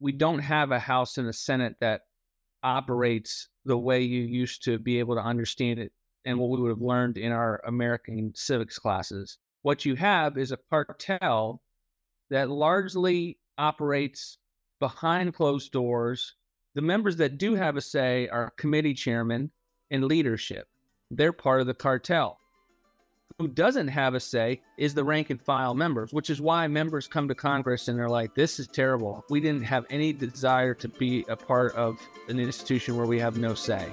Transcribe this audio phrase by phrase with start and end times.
[0.00, 2.02] we don't have a House and a Senate that
[2.62, 5.92] operates the way you used to be able to understand it
[6.24, 9.38] and what we would have learned in our American civics classes.
[9.62, 11.62] What you have is a cartel
[12.30, 14.38] that largely operates
[14.80, 16.34] behind closed doors.
[16.74, 19.50] The members that do have a say are committee chairmen
[19.90, 20.68] and leadership.
[21.10, 22.38] They're part of the cartel
[23.36, 27.06] who doesn't have a say is the rank and file members, which is why members
[27.06, 29.24] come to Congress and they're like, this is terrible.
[29.30, 33.38] We didn't have any desire to be a part of an institution where we have
[33.38, 33.88] no say.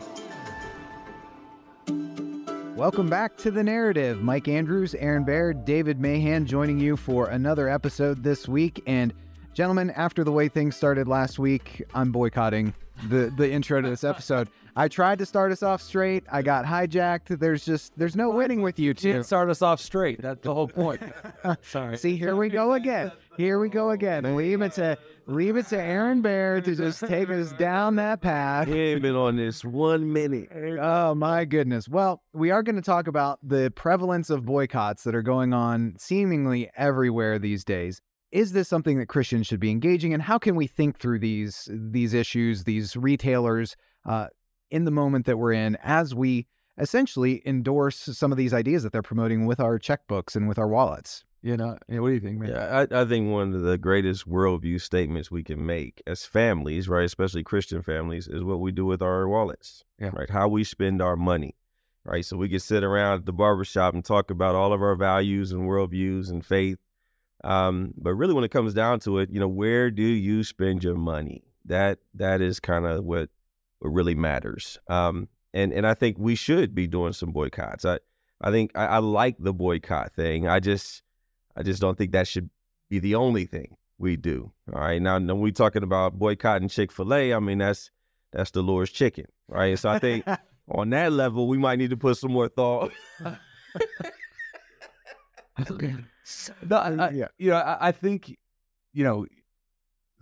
[2.76, 4.22] Welcome back to the narrative.
[4.22, 8.82] Mike Andrews, Aaron Baer, David Mahan joining you for another episode this week.
[8.88, 9.14] And
[9.54, 12.74] gentlemen, after the way things started last week, I'm boycotting
[13.10, 14.50] the the intro to this episode.
[14.78, 16.26] I tried to start us off straight.
[16.30, 17.40] I got hijacked.
[17.40, 19.14] There's just there's no winning with you two.
[19.14, 20.22] Didn't start us off straight.
[20.22, 21.02] That's the whole point.
[21.62, 21.98] Sorry.
[21.98, 23.14] See, here we go again.
[23.38, 24.36] Here we go again.
[24.36, 28.68] Leave it to leave it to Aaron Baer to just take us down that path.
[28.68, 30.50] He ain't been on this one minute.
[30.82, 31.88] Oh my goodness.
[31.88, 35.96] Well, we are going to talk about the prevalence of boycotts that are going on
[35.98, 38.02] seemingly everywhere these days.
[38.34, 40.20] Is this something that Christians should be engaging in?
[40.20, 44.28] How can we think through these these issues, these retailers uh,
[44.76, 46.46] in the moment that we're in as we
[46.78, 50.68] essentially endorse some of these ideas that they're promoting with our checkbooks and with our
[50.68, 51.24] wallets.
[51.42, 52.50] You know, what do you think, man?
[52.50, 56.90] Yeah, I, I think one of the greatest worldview statements we can make as families,
[56.90, 60.10] right, especially Christian families, is what we do with our wallets, yeah.
[60.12, 60.30] right?
[60.30, 61.56] How we spend our money,
[62.04, 62.26] right?
[62.26, 65.54] So we can sit around at the barbershop and talk about all of our values
[65.54, 66.80] and worldviews and faith.
[67.46, 70.84] Um, but really, when it comes down to it, you know, where do you spend
[70.84, 71.44] your money?
[71.64, 73.30] That that is kind of what what
[73.82, 74.80] really matters.
[74.88, 77.86] Um, and and I think we should be doing some boycotts.
[77.86, 78.00] I
[78.42, 80.48] I think I, I like the boycott thing.
[80.48, 81.02] I just
[81.56, 82.50] I just don't think that should
[82.90, 84.52] be the only thing we do.
[84.74, 85.02] All right.
[85.02, 87.90] Now, when we talking about boycotting Chick Fil A, I mean that's
[88.32, 89.80] that's the Lord's chicken, right?
[89.80, 90.26] So I think
[90.70, 92.92] on that level, we might need to put some more thought.
[93.22, 93.38] no,
[96.78, 97.28] I, yeah.
[97.38, 98.38] You know, I, I, think
[98.94, 99.26] you know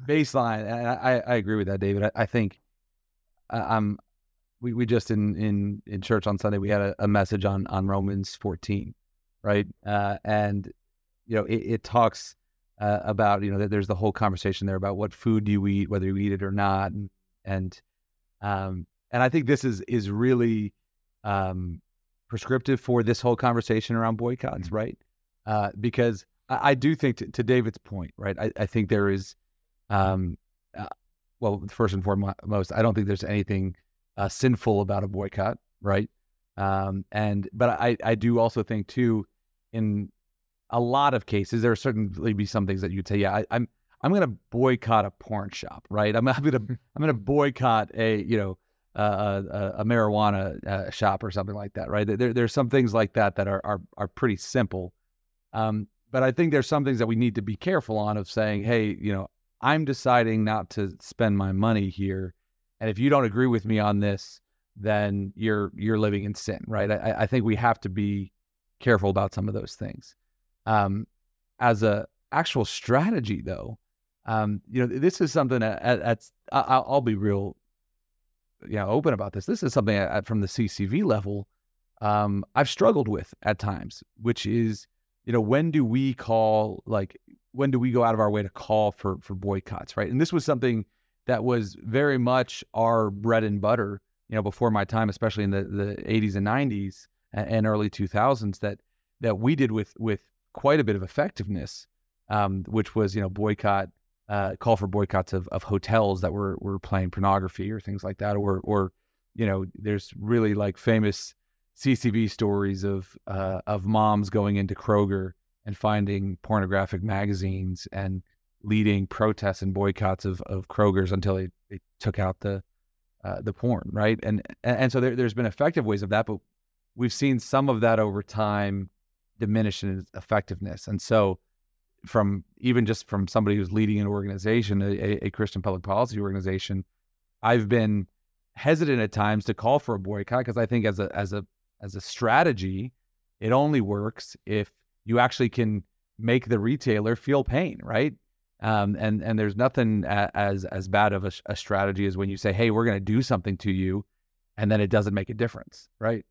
[0.05, 0.71] baseline.
[0.71, 2.03] I, I agree with that, David.
[2.03, 2.59] I, I think
[3.61, 3.99] I'm
[4.61, 7.67] we, we just in, in in church on Sunday we had a, a message on
[7.67, 8.95] on Romans 14,
[9.43, 9.67] right?
[9.85, 10.71] Uh, and
[11.27, 12.35] you know it, it talks
[12.79, 15.67] uh, about you know that there's the whole conversation there about what food do you
[15.67, 17.09] eat, whether you eat it or not, and
[17.45, 17.81] and
[18.41, 20.73] um and I think this is is really
[21.23, 21.81] um
[22.29, 24.75] prescriptive for this whole conversation around boycotts, mm-hmm.
[24.75, 24.97] right?
[25.45, 28.35] Uh, because I, I, do think to, to David's point, right?
[28.39, 29.35] I, I think there is
[29.89, 30.37] um
[31.43, 33.75] well, first and foremost, I don't think there's anything
[34.15, 36.09] uh, sinful about a boycott, right?
[36.55, 39.27] Um, and but I I do also think too,
[39.73, 40.09] in
[40.69, 43.45] a lot of cases, there are certainly be some things that you'd say, yeah, I,
[43.51, 43.67] I'm
[44.01, 46.15] I'm going to boycott a porn shop, right?
[46.15, 48.57] I'm, I'm going to I'm going to boycott a you know
[48.95, 52.07] uh, a, a, marijuana uh, shop or something like that, right?
[52.07, 54.93] There there's some things like that that are are are pretty simple,
[55.51, 58.29] um, but I think there's some things that we need to be careful on of
[58.29, 59.27] saying, hey, you know,
[59.63, 62.35] I'm deciding not to spend my money here.
[62.79, 64.41] And if you don't agree with me on this,
[64.75, 66.91] then you're you're living in sin, right?
[66.91, 68.31] I, I think we have to be
[68.79, 70.15] careful about some of those things.
[70.65, 71.07] Um,
[71.59, 73.79] as a actual strategy, though,
[74.25, 77.55] um, you know, this is something that that's I, will be real,
[78.67, 79.45] you know, open about this.
[79.45, 81.47] This is something from the CCV level
[82.03, 84.87] um, I've struggled with at times, which is,
[85.23, 87.17] you know, when do we call like
[87.53, 90.09] when do we go out of our way to call for for boycotts, right?
[90.09, 90.85] And this was something
[91.25, 95.51] that was very much our bread and butter, you know, before my time, especially in
[95.51, 98.79] the, the 80s and 90s and early 2000s, that
[99.21, 100.21] that we did with with
[100.53, 101.87] quite a bit of effectiveness,
[102.29, 103.89] um, which was you know boycott,
[104.27, 108.17] uh, call for boycotts of, of hotels that were were playing pornography or things like
[108.17, 108.91] that, or or
[109.35, 111.33] you know, there's really like famous
[111.77, 115.31] CCV stories of uh, of moms going into Kroger
[115.65, 118.21] and finding pornographic magazines and
[118.63, 122.63] leading protests and boycotts of, of Kroger's until they, they took out the
[123.23, 124.19] uh, the porn, right?
[124.23, 126.37] And and so there, there's been effective ways of that, but
[126.95, 128.89] we've seen some of that over time
[129.39, 130.87] diminish in effectiveness.
[130.87, 131.39] And so
[132.05, 136.83] from even just from somebody who's leading an organization, a, a Christian public policy organization,
[137.41, 138.07] I've been
[138.55, 141.45] hesitant at times to call for a boycott because I think as a as a
[141.81, 142.91] as a strategy,
[143.39, 144.71] it only works if
[145.05, 145.83] you actually can
[146.19, 148.13] make the retailer feel pain, right?
[148.61, 152.37] Um, and and there's nothing as as bad of a, a, strategy as when you
[152.37, 154.05] say, "Hey, we're going to do something to you,"
[154.57, 156.25] and then it doesn't make a difference, right?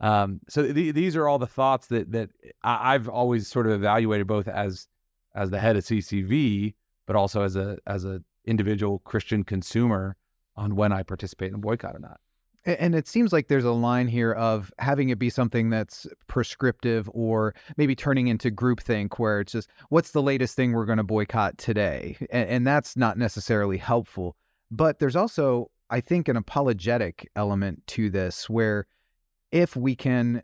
[0.00, 2.30] Um, so th- these are all the thoughts that that
[2.64, 4.88] I- have always sort of evaluated both as
[5.34, 6.74] as the head of CCV,
[7.06, 10.16] but also as a as a individual Christian consumer
[10.56, 12.18] on when I participate in a boycott or not.
[12.64, 17.08] And it seems like there's a line here of having it be something that's prescriptive
[17.14, 21.04] or maybe turning into groupthink where it's just, what's the latest thing we're going to
[21.04, 22.16] boycott today?
[22.30, 24.36] And, and, that's not necessarily helpful.
[24.70, 28.86] But there's also, I think, an apologetic element to this where
[29.50, 30.42] if we can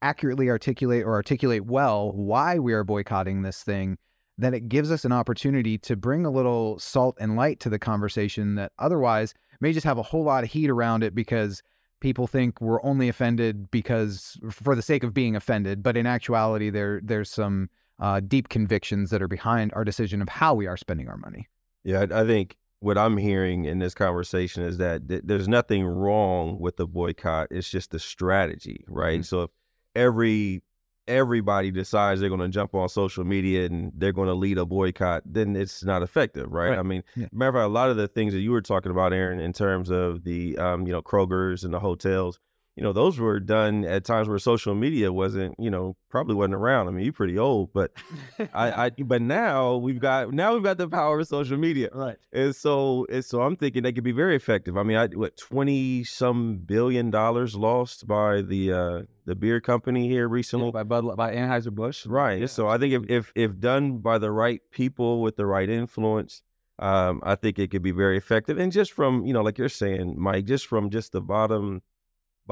[0.00, 3.98] accurately articulate or articulate well why we are boycotting this thing,
[4.38, 7.78] then it gives us an opportunity to bring a little salt and light to the
[7.78, 11.62] conversation that otherwise may just have a whole lot of heat around it because
[12.00, 16.68] people think we're only offended because for the sake of being offended, but in actuality,
[16.68, 17.70] there there's some
[18.00, 21.48] uh, deep convictions that are behind our decision of how we are spending our money.
[21.84, 26.58] Yeah, I think what I'm hearing in this conversation is that th- there's nothing wrong
[26.58, 27.46] with the boycott.
[27.52, 29.20] It's just the strategy, right?
[29.20, 29.22] Mm-hmm.
[29.22, 29.50] So if
[29.94, 30.62] every
[31.08, 34.64] everybody decides they're going to jump on social media and they're going to lead a
[34.64, 36.70] boycott, then it's not effective, right?
[36.70, 36.78] right.
[36.78, 37.26] I mean, yeah.
[37.32, 40.24] remember a lot of the things that you were talking about, Aaron, in terms of
[40.24, 42.38] the um, you know Kroger's and the hotels
[42.74, 46.54] you know, those were done at times where social media wasn't, you know, probably wasn't
[46.54, 46.88] around.
[46.88, 47.92] I mean, you're pretty old, but
[48.54, 52.16] I, I, but now we've got now we've got the power of social media, right?
[52.32, 54.78] And so, and so I'm thinking they could be very effective.
[54.78, 60.08] I mean, I what twenty some billion dollars lost by the uh the beer company
[60.08, 62.40] here recently yeah, by Bud by Anheuser Busch, right?
[62.40, 62.46] Yeah.
[62.46, 66.42] So I think if, if if done by the right people with the right influence.
[66.78, 68.58] Um, I think it could be very effective.
[68.58, 71.82] And just from, you know, like you're saying, Mike, just from just the bottom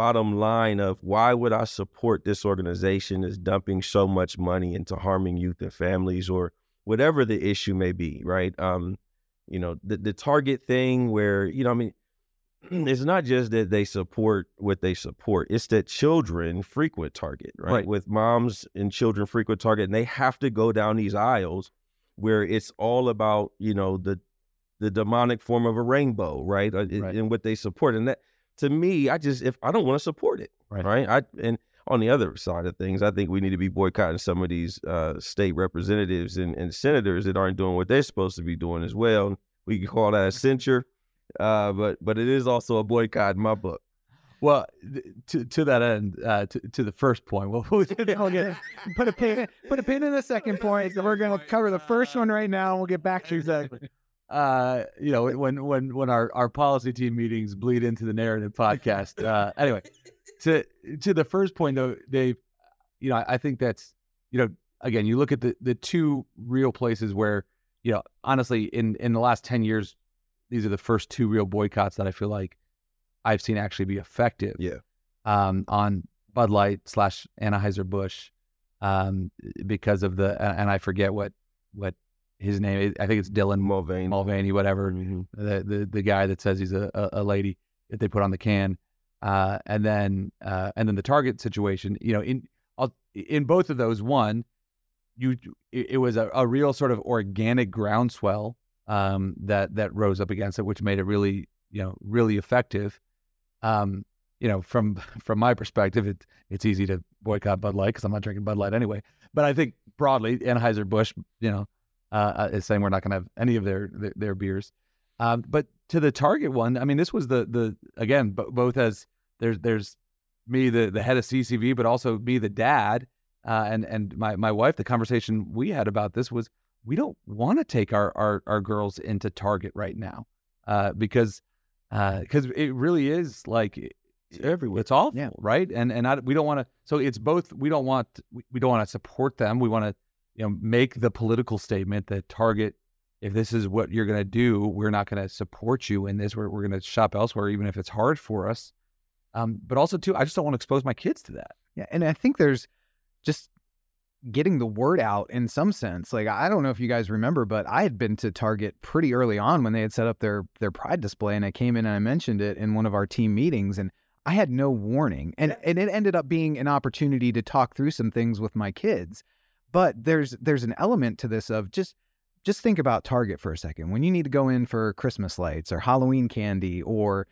[0.00, 4.96] bottom line of why would I support this organization is dumping so much money into
[4.96, 6.54] harming youth and families or
[6.84, 8.58] whatever the issue may be, right?
[8.58, 8.96] Um,
[9.46, 11.92] you know, the the target thing where, you know, I mean,
[12.70, 17.72] it's not just that they support what they support, it's that children frequent Target, right?
[17.72, 17.86] right?
[17.86, 21.70] With moms and children frequent Target, and they have to go down these aisles
[22.16, 24.18] where it's all about, you know, the
[24.78, 26.74] the demonic form of a rainbow, right?
[26.74, 27.14] Uh, right.
[27.14, 27.94] And what they support.
[27.94, 28.20] And that
[28.60, 30.84] to me, I just if I don't want to support it, right?
[30.84, 31.08] right?
[31.08, 34.18] I and on the other side of things, I think we need to be boycotting
[34.18, 38.36] some of these uh, state representatives and, and, senators that aren't doing what they're supposed
[38.36, 39.36] to be doing as well.
[39.66, 40.86] We can call that a censure,
[41.40, 43.82] uh, but but it is also a boycott in my book.
[44.42, 44.66] Well,
[45.28, 48.56] to to that end, uh, to to the first point, well, we'll get,
[48.96, 50.92] put a pin put a pin in the second point.
[50.92, 53.36] So we're going to cover the first one right now, and we'll get back to
[53.36, 53.88] exactly
[54.30, 58.52] uh, you know, when when when our our policy team meetings bleed into the narrative
[58.54, 59.22] podcast.
[59.22, 59.82] Uh, anyway,
[60.42, 60.64] to
[61.00, 62.36] to the first point though, Dave,
[63.00, 63.92] you know, I, think that's
[64.30, 64.48] you know,
[64.80, 67.44] again, you look at the the two real places where
[67.82, 69.96] you know, honestly, in in the last ten years,
[70.48, 72.56] these are the first two real boycotts that I feel like
[73.24, 74.56] I've seen actually be effective.
[74.60, 74.78] Yeah.
[75.24, 78.30] Um, on Bud Light slash Anheuser Busch,
[78.80, 79.32] um,
[79.66, 81.32] because of the and I forget what
[81.74, 81.94] what
[82.40, 82.94] his name.
[82.98, 84.92] I think it's Dylan Mulvaney, Mulvaney, whatever.
[84.92, 85.20] Mm-hmm.
[85.32, 87.58] The, the the guy that says he's a, a, lady
[87.90, 88.78] that they put on the can,
[89.22, 91.96] uh, and then uh, and then the Target situation.
[92.00, 92.48] You know, in
[93.14, 94.44] in both of those, one,
[95.16, 95.36] you
[95.70, 100.30] it, it was a, a, real sort of organic groundswell um, that that rose up
[100.30, 103.00] against it, which made it really you know really effective.
[103.62, 104.04] Um,
[104.40, 108.12] you know, from from my perspective, it, it's easy to boycott Bud Light because I'm
[108.12, 109.02] not drinking Bud Light anyway.
[109.34, 111.66] But I think broadly, Anheuser Busch, you know,
[112.12, 114.72] uh, uh, is saying we're not going to have any of their their, their beers.
[115.18, 118.76] Um, but to the Target one, I mean, this was the the again b- both
[118.76, 119.06] as
[119.38, 119.96] there's there's
[120.46, 123.06] me the the head of CCV, but also me the dad,
[123.46, 124.76] uh, and and my my wife.
[124.76, 126.50] The conversation we had about this was
[126.84, 130.26] we don't want to take our, our our girls into Target right now
[130.66, 131.42] uh, because
[131.90, 133.76] because uh, it really is like
[134.30, 134.80] it's everywhere.
[134.80, 135.30] It's awful, yeah.
[135.38, 135.70] right?
[135.70, 136.66] And and I, we don't want to.
[136.84, 137.52] So it's both.
[137.52, 139.58] We don't want we, we don't want to support them.
[139.58, 139.94] We want to
[140.34, 142.74] you know, make the political statement that Target,
[143.20, 146.16] if this is what you're going to do, we're not going to support you in
[146.16, 146.34] this.
[146.34, 148.72] We're, we're going to shop elsewhere, even if it's hard for us.
[149.34, 151.52] Um, but also, too, I just don't want to expose my kids to that.
[151.76, 151.86] Yeah.
[151.90, 152.66] And I think there's
[153.22, 153.50] just
[154.30, 156.12] getting the word out in some sense.
[156.12, 159.14] Like, I don't know if you guys remember, but I had been to Target pretty
[159.14, 161.36] early on when they had set up their, their pride display.
[161.36, 163.78] And I came in and I mentioned it in one of our team meetings.
[163.78, 163.90] And
[164.26, 165.34] I had no warning.
[165.38, 168.72] And, and it ended up being an opportunity to talk through some things with my
[168.72, 169.24] kids.
[169.72, 171.94] But there's there's an element to this of just
[172.44, 173.90] just think about Target for a second.
[173.90, 177.26] When you need to go in for Christmas lights or Halloween candy or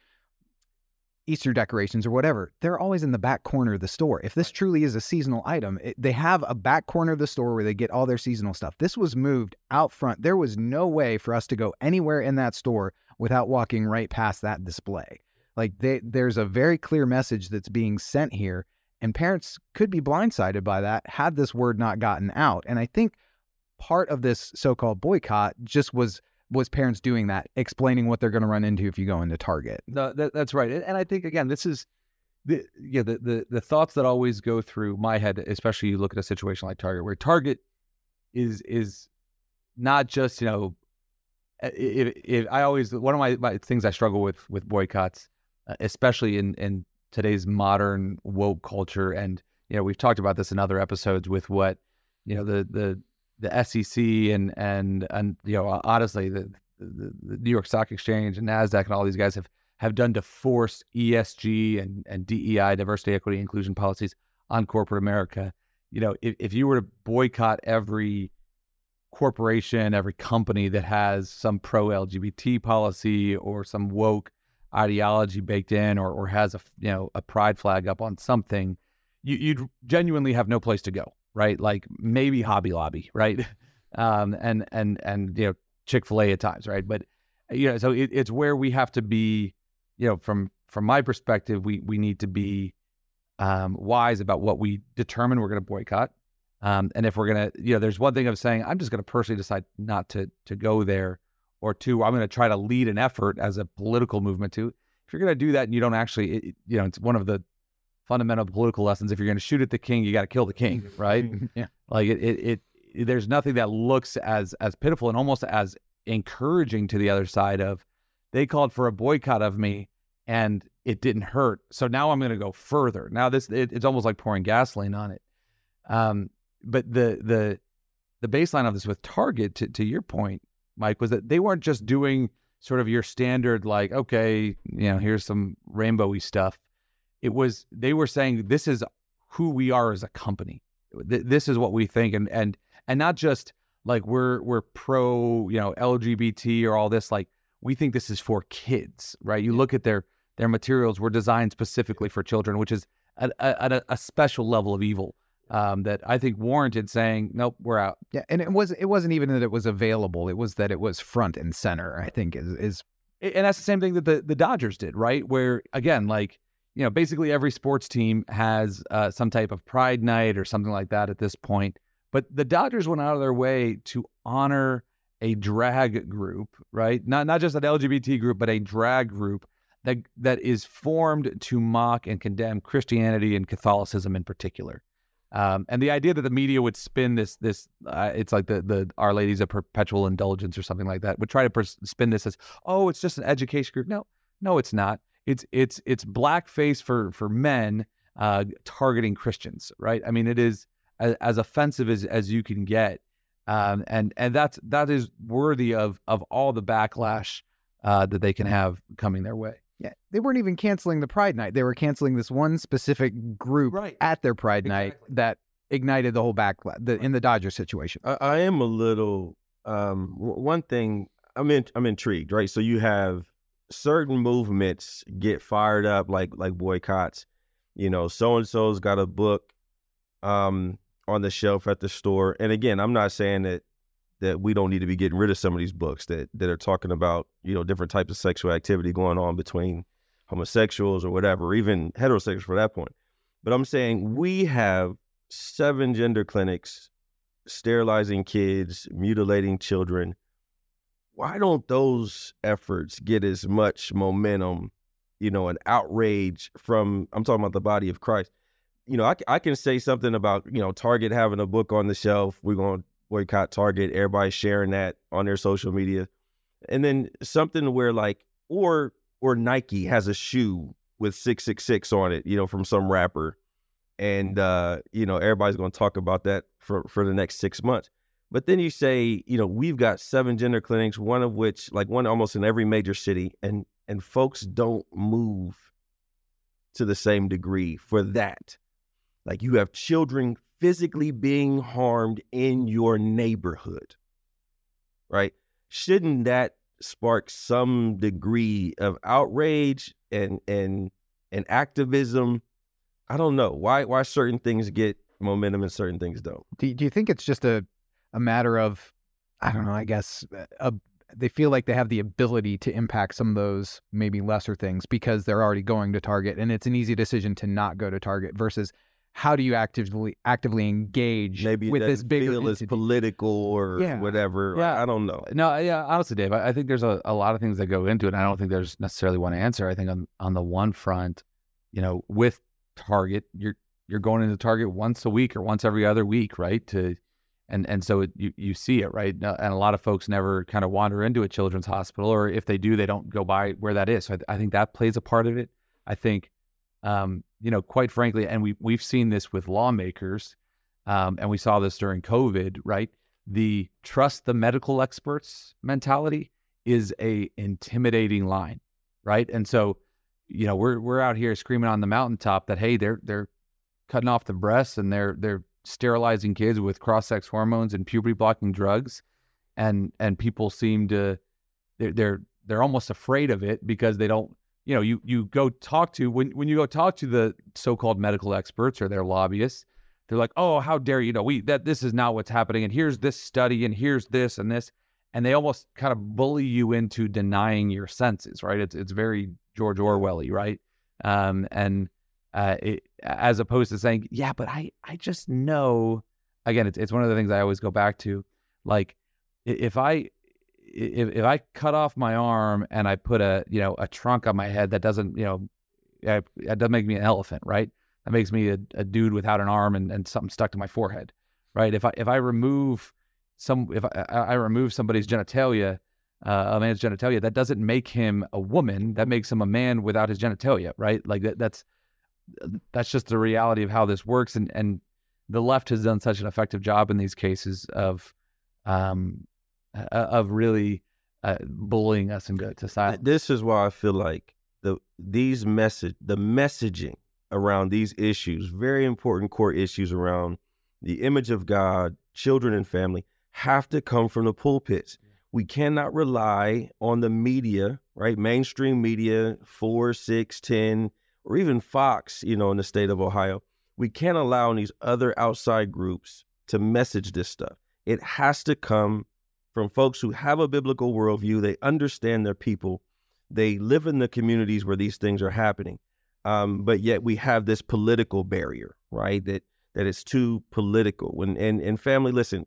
[1.27, 4.21] Easter decorations or whatever, they're always in the back corner of the store.
[4.23, 7.27] If this truly is a seasonal item, it, they have a back corner of the
[7.27, 8.75] store where they get all their seasonal stuff.
[8.79, 10.23] This was moved out front.
[10.23, 14.09] There was no way for us to go anywhere in that store without walking right
[14.09, 15.21] past that display.
[15.57, 18.65] Like they, there's a very clear message that's being sent here
[19.01, 22.65] and parents could be blindsided by that had this word not gotten out.
[22.67, 23.15] And I think
[23.79, 28.31] part of this so called boycott just was was parents doing that, explaining what they're
[28.31, 29.83] going to run into if you go into Target.
[29.87, 30.71] No, that, that's right.
[30.71, 31.87] And I think again, this is
[32.45, 36.15] the yeah the, the the thoughts that always go through my head, especially you look
[36.15, 37.59] at a situation like Target, where Target
[38.33, 39.09] is is
[39.77, 40.75] not just you know
[41.63, 45.29] if, if I always one of my, my things I struggle with with boycotts,
[45.67, 50.53] uh, especially in in today's modern woke culture, and you know we've talked about this
[50.53, 51.79] in other episodes with what
[52.25, 53.01] you know the the
[53.41, 58.39] the SEC and and and you know honestly the, the, the New York Stock Exchange
[58.39, 59.49] and Nasdaq and all these guys have
[59.79, 64.15] have done to force ESG and and DEI diversity equity inclusion policies
[64.51, 65.53] on corporate America.
[65.91, 68.31] You know if, if you were to boycott every
[69.11, 74.31] corporation, every company that has some pro LGBT policy or some woke
[74.75, 78.77] ideology baked in or, or has a you know a pride flag up on something,
[79.23, 81.59] you, you'd genuinely have no place to go, right?
[81.59, 83.45] Like maybe Hobby Lobby, right?
[83.95, 85.55] Um, and and and you know
[85.87, 86.87] Chick Fil A at times, right?
[86.87, 87.05] But
[87.51, 89.55] you know, so it, it's where we have to be,
[89.97, 92.75] you know, from from my perspective, we we need to be
[93.39, 96.11] um, wise about what we determine we're going to boycott
[96.61, 99.03] um, and if we're gonna, you know, there's one thing of saying I'm just gonna
[99.03, 101.21] personally decide not to to go there,
[101.61, 104.73] or two, I'm gonna try to lead an effort as a political movement to.
[105.07, 107.27] If you're gonna do that and you don't actually, it, you know, it's one of
[107.27, 107.43] the
[108.07, 109.13] fundamental political lessons.
[109.13, 111.31] If you're gonna shoot at the king, you got to kill the king, right?
[111.55, 111.67] yeah.
[111.89, 112.61] Like it, it,
[112.95, 117.27] it, there's nothing that looks as as pitiful and almost as encouraging to the other
[117.27, 117.85] side of
[118.33, 119.89] they called for a boycott of me
[120.27, 121.61] and it didn't hurt.
[121.71, 123.09] So now I'm going to go further.
[123.13, 125.23] Now this it, it's almost like pouring gasoline on it.
[125.89, 126.31] Um,
[126.63, 127.61] but the the
[128.21, 130.43] the baseline of this with Target, to, to your point,
[130.79, 132.31] Mike, was that they weren't just doing
[132.61, 136.59] sort of your standard like, okay, you know, here's some rainbowy stuff.
[137.23, 138.85] It was they were saying this is
[139.29, 140.63] who we are as a company.
[140.93, 142.57] This is what we think, and and
[142.87, 143.53] and not just
[143.85, 147.13] like we're we're pro, you know, LGBT or all this.
[147.13, 147.29] Like
[147.61, 149.43] we think this is for kids, right?
[149.43, 150.05] You look at their
[150.37, 154.73] their materials were designed specifically for children, which is at, at a, a special level
[154.73, 155.15] of evil
[155.51, 159.13] um, that I think warranted saying, "Nope, we're out." Yeah, and it was it wasn't
[159.13, 162.01] even that it was available; it was that it was front and center.
[162.01, 162.85] I think is is,
[163.21, 165.27] and that's the same thing that the the Dodgers did, right?
[165.27, 166.39] Where again, like
[166.75, 170.71] you know, basically every sports team has uh, some type of pride night or something
[170.71, 171.79] like that at this point.
[172.13, 174.85] But the Dodgers went out of their way to honor
[175.21, 177.07] a drag group, right?
[177.07, 179.47] Not not just an LGBT group, but a drag group
[179.85, 184.83] that that is formed to mock and condemn Christianity and Catholicism in particular.
[185.31, 188.63] Um, and the idea that the media would spin this this uh, it's like the
[188.63, 192.11] the Our Ladies of Perpetual Indulgence or something like that would try to pers- spin
[192.11, 193.89] this as oh it's just an education group.
[193.89, 194.07] No,
[194.41, 195.01] no, it's not.
[195.27, 197.85] It's it's it's blackface for for men
[198.17, 200.03] uh, targeting Christians, right?
[200.07, 200.67] I mean, it is
[200.99, 203.01] as, as offensive as as you can get,
[203.47, 207.43] um, and and that's that is worthy of of all the backlash
[207.85, 209.57] uh, that they can have coming their way.
[209.81, 211.55] Yeah, they weren't even canceling the Pride Night.
[211.55, 213.97] They were canceling this one specific group right.
[214.01, 214.89] at their Pride exactly.
[214.89, 215.39] Night that
[215.71, 218.01] ignited the whole backlash the, in the Dodger situation.
[218.05, 219.37] I, I am a little.
[219.65, 222.51] Um, one thing I'm in, I'm intrigued, right?
[222.51, 223.27] So you have
[223.71, 227.27] certain movements get fired up, like like boycotts.
[227.77, 229.53] You know, so and so's got a book
[230.25, 233.63] um, on the shelf at the store, and again, I'm not saying that
[234.21, 236.49] that we don't need to be getting rid of some of these books that that
[236.49, 239.85] are talking about you know different types of sexual activity going on between
[240.27, 242.95] homosexuals or whatever, even heterosexuals for that point.
[243.43, 244.95] But I'm saying we have
[245.31, 246.91] seven gender clinics
[247.47, 250.15] sterilizing kids, mutilating children.
[251.15, 254.71] Why don't those efforts get as much momentum,
[255.19, 258.31] you know, and outrage from, I'm talking about the body of Christ.
[258.87, 261.89] You know, I, I can say something about, you know, Target having a book on
[261.89, 262.39] the shelf.
[262.43, 263.93] We're going to boycott Target.
[263.93, 266.09] Everybody sharing that on their social media,
[266.69, 271.93] and then something where like or or Nike has a shoe with six six six
[271.93, 273.37] on it, you know, from some rapper,
[273.99, 277.63] and uh, you know everybody's going to talk about that for for the next six
[277.63, 277.91] months.
[278.31, 281.89] But then you say, you know, we've got seven gender clinics, one of which, like
[281.89, 285.57] one almost in every major city, and and folks don't move
[286.75, 288.59] to the same degree for that.
[289.25, 293.97] Like you have children physically being harmed in your neighborhood,
[295.09, 295.33] right?
[295.69, 300.91] Shouldn't that spark some degree of outrage and and
[301.31, 302.43] and activism?
[303.09, 306.45] I don't know why why certain things get momentum and certain things don't.
[306.59, 307.65] Do, do you think it's just a
[308.13, 308.93] a matter of
[309.41, 310.73] I don't know, I guess uh, a,
[311.17, 314.85] they feel like they have the ability to impact some of those maybe lesser things
[314.85, 318.01] because they're already going to Target and it's an easy decision to not go to
[318.01, 318.73] Target versus
[319.19, 322.67] how do you actively actively engage Maybe with this bigger feel entity?
[322.67, 323.99] political or Yeah.
[324.01, 324.55] whatever.
[324.57, 324.81] Yeah.
[324.81, 325.25] I don't know.
[325.33, 327.87] No, yeah, honestly, Dave, I, I think there's a, a lot of things that go
[327.87, 328.15] into it.
[328.15, 329.69] And I don't think there's necessarily one answer.
[329.69, 331.25] I think on on the one front,
[331.73, 332.39] you know, with
[332.77, 333.57] Target, you're
[333.89, 336.65] you're going into Target once a week or once every other week, right?
[336.69, 336.95] To
[337.49, 339.15] and and so it, you you see it, right?
[339.15, 342.45] And a lot of folks never kind of wander into a children's hospital, or if
[342.45, 344.05] they do, they don't go by where that is.
[344.05, 345.51] So I, I think that plays a part of it.
[345.89, 346.31] I think,
[346.85, 350.37] um, you know, quite frankly, and we we've seen this with lawmakers,
[350.87, 352.91] um, and we saw this during COVID, right?
[353.27, 356.31] The trust the medical experts mentality
[356.65, 358.61] is a intimidating line,
[359.05, 359.29] right?
[359.31, 359.77] And so,
[360.29, 363.29] you know, we're we're out here screaming on the mountaintop that hey, they're they're
[363.89, 368.53] cutting off the breasts and they're they're sterilizing kids with cross-sex hormones and puberty blocking
[368.53, 369.03] drugs,
[369.57, 371.19] and and people seem to
[371.79, 374.35] they're they're they're almost afraid of it because they don't
[374.69, 377.99] you know you you go talk to when when you go talk to the so-called
[377.99, 379.65] medical experts or their lobbyists
[380.09, 382.73] they're like oh how dare you know we that this is not what's happening and
[382.73, 384.71] here's this study and here's this and this
[385.15, 388.61] and they almost kind of bully you into denying your senses right?
[388.61, 390.61] It's it's very George Orwelly right?
[391.03, 391.89] Um and
[392.35, 396.05] uh it, as opposed to saying yeah but I I just know
[396.45, 398.23] again it's it's one of the things I always go back to
[398.67, 398.97] like
[399.47, 400.11] if I
[400.75, 404.27] if, if I cut off my arm and I put a you know a trunk
[404.27, 405.49] on my head that doesn't you know
[406.03, 406.25] that
[406.59, 407.71] doesn't make me an elephant right?
[408.05, 410.67] That makes me a, a dude without an arm and, and something stuck to my
[410.67, 411.13] forehead
[411.55, 411.75] right?
[411.75, 412.93] If I if I remove
[413.37, 415.79] some if I I remove somebody's genitalia
[416.27, 418.95] uh, a man's genitalia that doesn't make him a woman.
[418.95, 421.07] That makes him a man without his genitalia right?
[421.07, 421.65] Like that, that's
[422.73, 424.37] that's just the reality of how this works.
[424.37, 424.81] And and
[425.29, 428.15] the left has done such an effective job in these cases of
[428.67, 429.27] um
[429.93, 430.83] uh, of really
[431.23, 433.01] uh, bullying us and go to silence.
[433.03, 436.97] This is why I feel like the these message the messaging
[437.31, 440.39] around these issues, very important core issues around
[440.81, 444.99] the image of God, children and family, have to come from the pulpits.
[445.31, 448.17] We cannot rely on the media, right?
[448.17, 450.91] Mainstream media, four, six, ten,
[451.25, 453.43] or even Fox, you know, in the state of Ohio.
[453.77, 457.59] We can't allow these other outside groups to message this stuff.
[457.85, 459.05] It has to come
[459.59, 461.43] from folks who have a biblical worldview.
[461.43, 462.81] They understand their people.
[463.29, 465.81] They live in the communities where these things are happening.
[466.25, 469.25] Um, but yet we have this political barrier, right?
[469.25, 469.43] That
[469.75, 471.09] that it's too political.
[471.09, 472.47] When and and family, listen.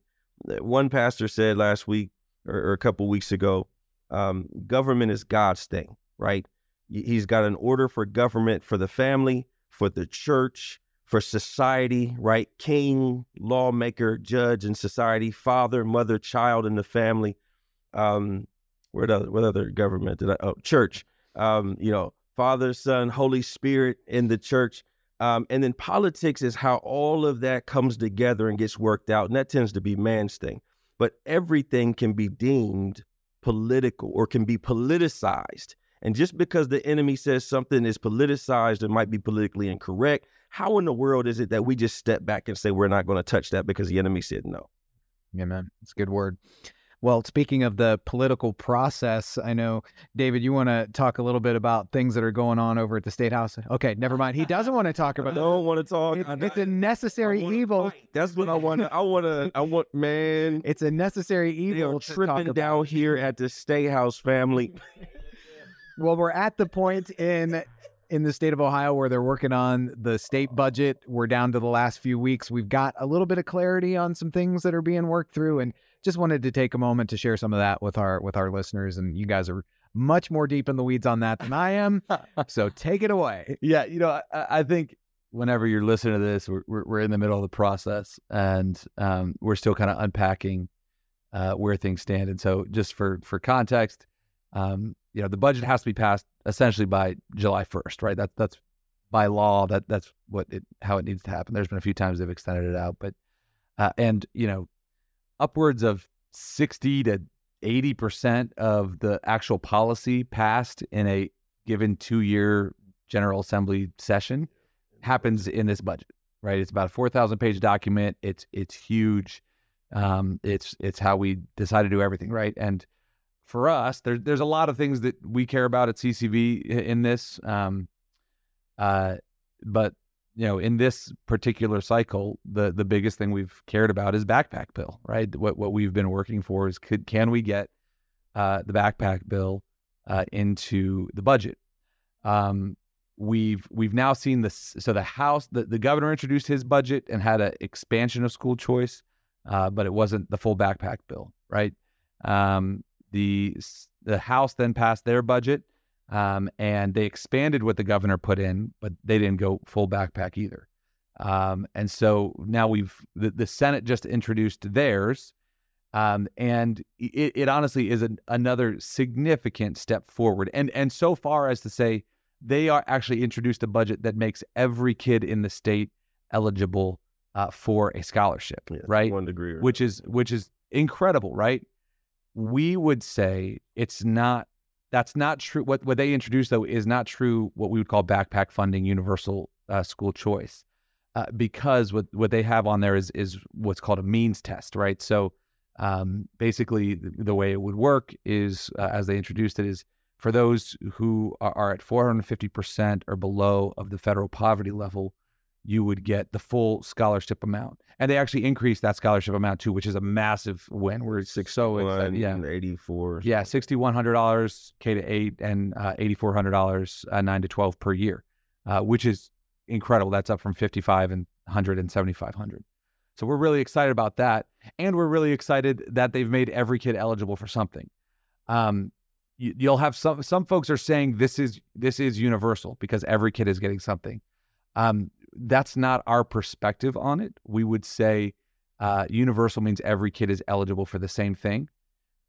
[0.59, 2.11] One pastor said last week
[2.47, 3.67] or, or a couple weeks ago,
[4.09, 6.47] um, government is God's thing, right?
[6.89, 10.79] He's got an order for government for the family, for the church,
[11.11, 12.47] for society, right?
[12.57, 17.35] King, lawmaker, judge in society, father, mother, child in the family.
[17.93, 18.47] Um,
[18.93, 20.37] what other, what other government did I?
[20.39, 21.05] Oh, church.
[21.35, 24.85] Um, you know, Father, Son, Holy Spirit in the church.
[25.19, 29.27] Um, and then politics is how all of that comes together and gets worked out.
[29.27, 30.61] And that tends to be man's thing.
[30.97, 33.03] But everything can be deemed
[33.41, 35.75] political or can be politicized.
[36.01, 40.77] And just because the enemy says something is politicized and might be politically incorrect, how
[40.77, 43.15] in the world is it that we just step back and say we're not going
[43.17, 44.69] to touch that because the enemy said no?
[45.33, 46.37] Yeah, man, it's a good word.
[47.03, 49.81] Well, speaking of the political process, I know
[50.15, 52.97] David, you want to talk a little bit about things that are going on over
[52.97, 53.57] at the state house.
[53.71, 54.35] Okay, never mind.
[54.35, 55.31] He doesn't want to talk about.
[55.31, 56.17] I don't want to talk.
[56.17, 57.89] It, it's a necessary evil.
[57.89, 58.09] fight.
[58.13, 58.81] That's what I want.
[58.81, 59.51] to I want to.
[59.55, 60.61] I want man.
[60.65, 61.93] It's a necessary They evil.
[61.99, 64.71] talk tripping down here at the State House family.
[65.97, 67.63] Well, we're at the point in
[68.11, 70.97] in the state of Ohio where they're working on the state budget.
[71.07, 72.51] We're down to the last few weeks.
[72.51, 75.61] We've got a little bit of clarity on some things that are being worked through,
[75.61, 78.35] and just wanted to take a moment to share some of that with our with
[78.35, 78.97] our listeners.
[78.97, 82.03] And you guys are much more deep in the weeds on that than I am,
[82.47, 83.57] so take it away.
[83.61, 84.95] Yeah, you know, I, I think
[85.31, 88.81] whenever you're listening to this, we're, we're, we're in the middle of the process and
[88.97, 90.67] um, we're still kind of unpacking
[91.31, 92.29] uh, where things stand.
[92.29, 94.05] And so, just for for context,
[94.53, 98.17] um, you know, the budget has to be passed essentially by July 1st, right?
[98.17, 98.57] That that's
[99.11, 99.67] by law.
[99.67, 101.53] That that's what it how it needs to happen.
[101.53, 103.13] There's been a few times they've extended it out, but
[103.77, 104.67] uh, and you know,
[105.39, 107.21] upwards of 60 to
[107.61, 111.29] 80 percent of the actual policy passed in a
[111.67, 112.73] given two year
[113.07, 114.47] General Assembly session
[115.01, 116.07] happens in this budget,
[116.41, 116.59] right?
[116.59, 118.17] It's about a 4,000 page document.
[118.21, 119.43] It's it's huge.
[119.93, 122.53] Um, it's it's how we decide to do everything, right?
[122.55, 122.85] And
[123.45, 127.01] for us, there's there's a lot of things that we care about at CCV in
[127.01, 127.39] this.
[127.43, 127.87] Um,
[128.77, 129.17] uh,
[129.63, 129.93] but
[130.35, 134.67] you know, in this particular cycle, the the biggest thing we've cared about is backpack
[134.73, 135.33] bill, right?
[135.35, 137.69] What what we've been working for is could can we get
[138.35, 139.63] uh, the backpack bill
[140.07, 141.57] uh, into the budget?
[142.23, 142.77] Um,
[143.17, 144.75] we've we've now seen this.
[144.79, 148.55] So the House, the, the governor introduced his budget and had an expansion of school
[148.55, 149.03] choice,
[149.49, 151.73] uh, but it wasn't the full backpack bill, right?
[152.23, 153.55] Um, the
[154.03, 155.63] the House then passed their budget,
[156.09, 160.37] um, and they expanded what the governor put in, but they didn't go full backpack
[160.37, 160.67] either.
[161.19, 165.33] Um, and so now we've the, the Senate just introduced theirs,
[165.93, 170.49] um, and it, it, honestly is an, another significant step forward.
[170.53, 172.03] And and so far as to say
[172.41, 175.91] they are actually introduced a budget that makes every kid in the state
[176.31, 176.99] eligible
[177.35, 179.11] uh, for a scholarship, yeah, right?
[179.11, 181.61] One degree, which is which is incredible, right?
[182.33, 184.47] We would say it's not.
[184.91, 185.63] That's not true.
[185.63, 187.51] What what they introduced though is not true.
[187.55, 190.63] What we would call backpack funding, universal uh, school choice,
[191.15, 194.75] uh, because what what they have on there is is what's called a means test,
[194.75, 195.01] right?
[195.01, 195.33] So
[195.79, 199.85] um, basically, the, the, way it would work is uh, as they introduced it is
[200.17, 205.13] for those who are, are at 450% or below of the federal poverty level,
[205.63, 207.79] you would get the full scholarship amount.
[207.99, 211.05] And they actually increased that scholarship amount too, which is a massive win.
[211.05, 212.17] We're so excited.
[212.17, 212.41] Yeah.
[212.43, 213.21] 84.
[213.23, 213.41] Yeah.
[213.43, 218.23] $6,100 K to eight and uh, $8,400 uh, nine to 12 per year,
[218.65, 219.29] uh, which is
[219.67, 220.09] incredible.
[220.09, 222.63] That's up from 55 and 100 and 7,500.
[223.17, 224.47] So we're really excited about that.
[224.79, 227.87] And we're really excited that they've made every kid eligible for something.
[228.47, 228.91] Um,
[229.37, 233.31] you, you'll have some some folks are saying this is this is universal because every
[233.31, 234.21] kid is getting something.
[234.75, 237.33] Um, that's not our perspective on it.
[237.45, 238.33] We would say
[238.79, 241.69] uh, universal means every kid is eligible for the same thing.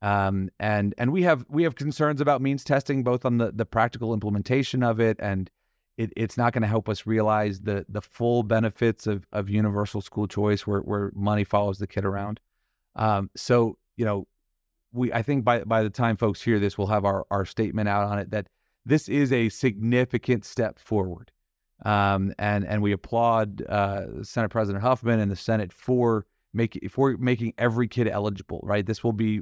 [0.02, 3.64] Um, and and we have we have concerns about means testing, both on the the
[3.64, 5.48] practical implementation of it, and
[5.96, 10.00] it, it's not going to help us realize the the full benefits of of universal
[10.00, 12.40] school choice, where where money follows the kid around.
[12.96, 14.26] Um, so you know,
[14.92, 17.88] we I think by by the time folks hear this, we'll have our our statement
[17.88, 18.48] out on it that
[18.84, 21.30] this is a significant step forward.
[21.84, 27.16] Um, and and we applaud uh, Senate President Huffman and the Senate for making for
[27.18, 28.60] making every kid eligible.
[28.62, 29.40] Right, this will be,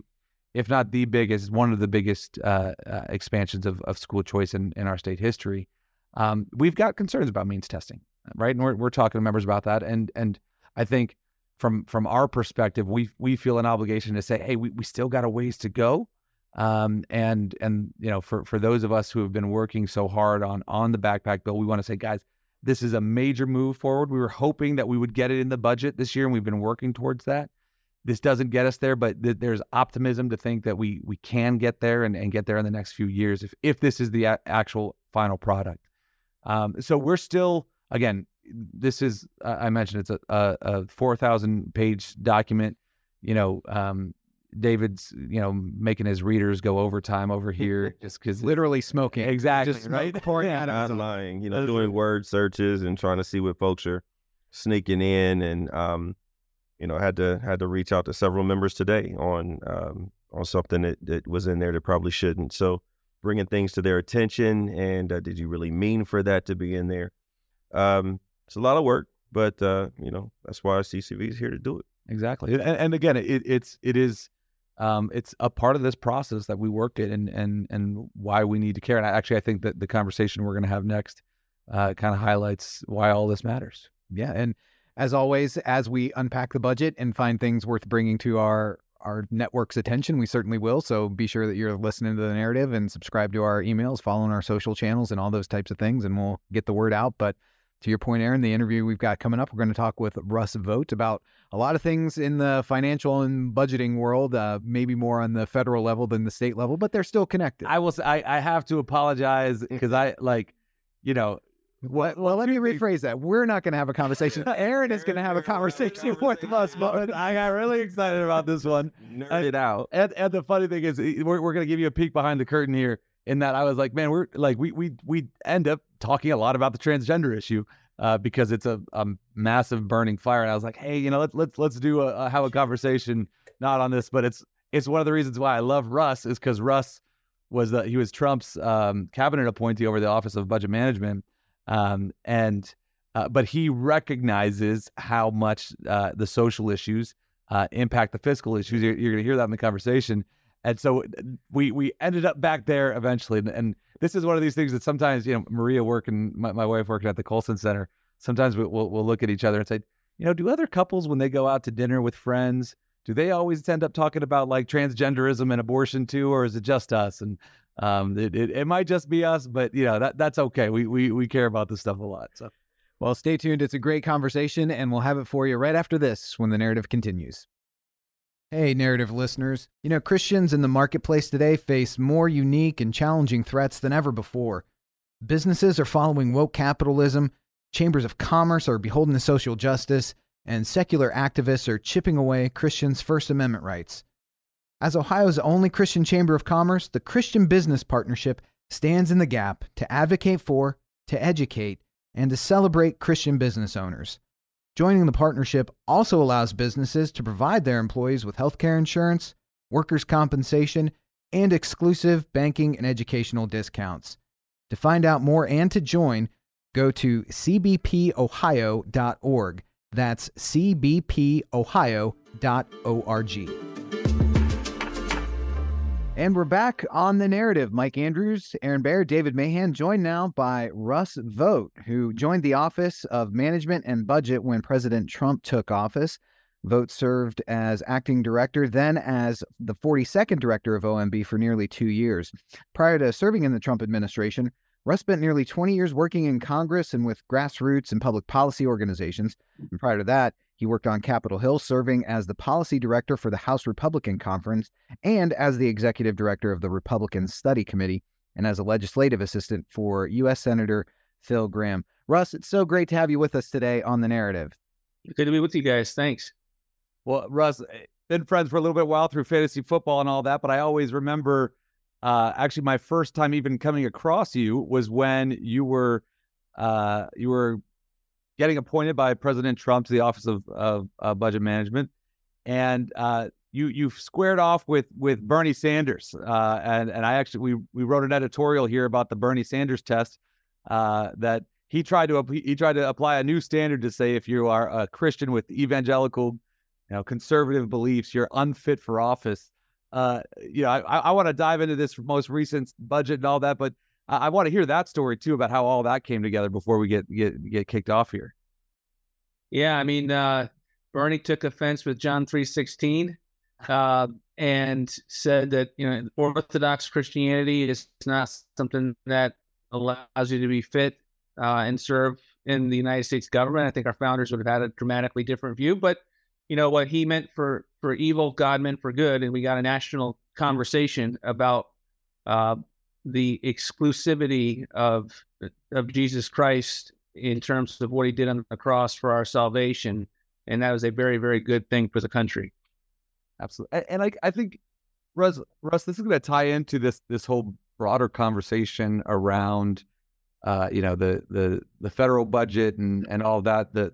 [0.54, 4.54] if not the biggest, one of the biggest uh, uh, expansions of, of school choice
[4.54, 5.68] in, in our state history.
[6.14, 8.00] Um, we've got concerns about means testing,
[8.34, 8.54] right?
[8.54, 10.38] And we're we're talking to members about that, and and
[10.76, 11.16] I think
[11.58, 15.08] from from our perspective, we we feel an obligation to say, hey, we, we still
[15.08, 16.08] got a ways to go.
[16.54, 20.08] Um, and and you know, for for those of us who have been working so
[20.08, 22.20] hard on on the backpack bill, we want to say, guys,
[22.62, 24.10] this is a major move forward.
[24.10, 26.44] We were hoping that we would get it in the budget this year, and we've
[26.44, 27.50] been working towards that.
[28.04, 31.58] This doesn't get us there, but th- there's optimism to think that we we can
[31.58, 34.10] get there and, and get there in the next few years if if this is
[34.10, 35.88] the a- actual final product.
[36.44, 41.74] Um, so we're still again this is I mentioned it's a, a, a four thousand
[41.74, 42.76] page document.
[43.22, 44.14] You know, um,
[44.58, 49.74] David's you know making his readers go overtime over here just because literally smoking exactly
[49.74, 51.42] just right pouring yeah, not lying.
[51.42, 54.02] You know, doing word searches and trying to see what folks are
[54.50, 56.16] sneaking in, and um,
[56.78, 60.44] you know, had to had to reach out to several members today on um, on
[60.44, 62.52] something that, that was in there that probably shouldn't.
[62.52, 62.82] So
[63.22, 66.74] bringing things to their attention, and uh, did you really mean for that to be
[66.74, 67.12] in there?
[67.72, 71.50] Um, it's a lot of work, but uh, you know that's why CCV is here
[71.50, 71.84] to do it.
[72.08, 74.30] Exactly, and, and again, it, it's it is
[74.80, 78.44] um, it's a part of this process that we work in, and and and why
[78.44, 78.96] we need to care.
[78.96, 81.22] And I, actually, I think that the conversation we're going to have next
[81.70, 83.90] uh, kind of highlights why all this matters.
[84.10, 84.54] Yeah, and
[84.96, 89.26] as always, as we unpack the budget and find things worth bringing to our our
[89.30, 90.80] network's attention, we certainly will.
[90.80, 94.32] So be sure that you're listening to the narrative and subscribe to our emails, following
[94.32, 97.14] our social channels, and all those types of things, and we'll get the word out.
[97.18, 97.36] But
[97.82, 100.18] to your point, Aaron, the interview we've got coming up, we're going to talk with
[100.22, 104.94] Russ Vought about a lot of things in the financial and budgeting world, uh, maybe
[104.94, 107.66] more on the federal level than the state level, but they're still connected.
[107.68, 110.54] I will say, I, I have to apologize because I like,
[111.02, 111.40] you know,
[111.80, 112.18] what?
[112.18, 113.18] Well, let me rephrase that.
[113.18, 114.44] We're not going to have a conversation.
[114.56, 116.74] Aaron is going to have a conversation with us.
[116.74, 118.92] But I got really excited about this one.
[119.10, 119.88] Nerd it out.
[119.90, 122.38] And, and the funny thing is, we're, we're going to give you a peek behind
[122.38, 125.68] the curtain here in that I was like, man, we're like we we we end
[125.68, 127.64] up talking a lot about the transgender issue
[128.00, 130.42] uh, because it's a, a massive burning fire.
[130.42, 132.50] And I was like, hey, you know, let's let's let's do a, a have a
[132.50, 133.28] conversation
[133.60, 136.40] not on this, but it's it's one of the reasons why I love Russ is
[136.40, 137.00] because Russ
[137.50, 141.24] was the he was Trump's um, cabinet appointee over the Office of Budget Management,
[141.68, 142.74] um, and
[143.14, 147.14] uh, but he recognizes how much uh, the social issues
[147.48, 148.82] uh, impact the fiscal issues.
[148.82, 150.24] You're, you're going to hear that in the conversation.
[150.64, 151.04] And so
[151.50, 153.38] we we ended up back there eventually.
[153.40, 156.52] And, and, this is one of these things that sometimes, you know, Maria working, my,
[156.52, 159.58] my wife working at the Colson Center, sometimes we, we'll, we'll look at each other
[159.58, 159.80] and say,
[160.16, 163.30] you know, do other couples, when they go out to dinner with friends, do they
[163.30, 167.20] always end up talking about like transgenderism and abortion too, or is it just us?
[167.20, 167.36] And
[167.78, 170.68] Um, it, it, it might just be us, but you know that that's okay.
[170.68, 172.30] We we we care about this stuff a lot.
[172.34, 172.50] So,
[172.98, 173.62] well, stay tuned.
[173.62, 176.58] It's a great conversation, and we'll have it for you right after this when the
[176.58, 177.46] narrative continues.
[178.52, 179.68] Hey, narrative listeners.
[179.84, 184.10] You know, Christians in the marketplace today face more unique and challenging threats than ever
[184.10, 184.64] before.
[185.24, 187.30] Businesses are following woke capitalism,
[187.72, 193.00] chambers of commerce are beholden to social justice, and secular activists are chipping away Christians'
[193.00, 194.02] First Amendment rights.
[194.80, 199.64] As Ohio's only Christian Chamber of Commerce, the Christian Business Partnership stands in the gap
[199.76, 201.78] to advocate for, to educate,
[202.16, 204.18] and to celebrate Christian business owners.
[204.80, 209.34] Joining the partnership also allows businesses to provide their employees with healthcare insurance,
[209.70, 210.90] workers' compensation,
[211.34, 214.16] and exclusive banking and educational discounts.
[214.70, 216.30] To find out more and to join,
[216.74, 218.14] go to cbpohio.org.
[219.92, 220.90] That's cbpohio.org.
[226.20, 227.72] And we're back on the narrative.
[227.72, 233.06] Mike Andrews, Aaron Baer, David Mahan, joined now by Russ Vought, who joined the Office
[233.06, 236.18] of Management and Budget when President Trump took office.
[236.62, 241.88] Vought served as acting director, then as the 42nd director of OMB for nearly two
[241.88, 242.30] years.
[242.74, 244.52] Prior to serving in the Trump administration,
[244.84, 249.36] Russ spent nearly 20 years working in Congress and with grassroots and public policy organizations.
[249.70, 253.30] And prior to that, he worked on Capitol Hill, serving as the policy director for
[253.30, 254.70] the House Republican Conference
[255.02, 258.02] and as the executive director of the Republican Study Committee
[258.36, 260.38] and as a legislative assistant for U.S.
[260.38, 260.84] Senator
[261.22, 261.82] Phil Gramm.
[262.08, 264.52] Russ, it's so great to have you with us today on the narrative.
[265.16, 265.94] Good to be with you guys.
[265.94, 266.30] Thanks.
[267.06, 270.22] Well, Russ, eh, been friends for a little bit while through fantasy football and all
[270.24, 271.54] that, but I always remember
[272.02, 276.04] uh, actually my first time even coming across you was when you were
[276.58, 277.62] uh, you were
[278.40, 281.90] getting appointed by President Trump to the Office of, of uh, Budget Management,
[282.46, 287.40] and uh, you you squared off with with Bernie Sanders, uh, and and I actually
[287.52, 290.18] we we wrote an editorial here about the Bernie Sanders test
[290.70, 294.26] uh, that he tried to he tried to apply a new standard to say if
[294.26, 296.38] you are a Christian with evangelical,
[296.88, 299.50] you know, conservative beliefs, you're unfit for office.
[299.92, 303.40] Uh, you know, I, I want to dive into this most recent budget and all
[303.40, 303.74] that, but
[304.10, 306.78] I, I want to hear that story too about how all that came together before
[306.78, 308.34] we get get get kicked off here.
[309.50, 310.48] Yeah, I mean, uh,
[310.92, 313.16] Bernie took offense with John three sixteen,
[313.68, 319.34] uh, and said that you know Orthodox Christianity is not something that
[319.72, 320.98] allows you to be fit
[321.40, 323.66] uh, and serve in the United States government.
[323.66, 325.98] I think our founders would have had a dramatically different view, but
[326.48, 329.58] you know what he meant for for evil, God meant for good, and we got
[329.58, 331.66] a national conversation about
[332.26, 332.56] uh,
[333.04, 335.12] the exclusivity of
[335.72, 340.06] of Jesus Christ in terms of what he did on the cross for our salvation,
[340.46, 342.52] and that was a very very good thing for the country.
[343.40, 344.60] Absolutely, and, I I think
[345.14, 349.84] Russ Russ this is going to tie into this this whole broader conversation around
[350.44, 353.92] uh, you know the the the federal budget and and all that the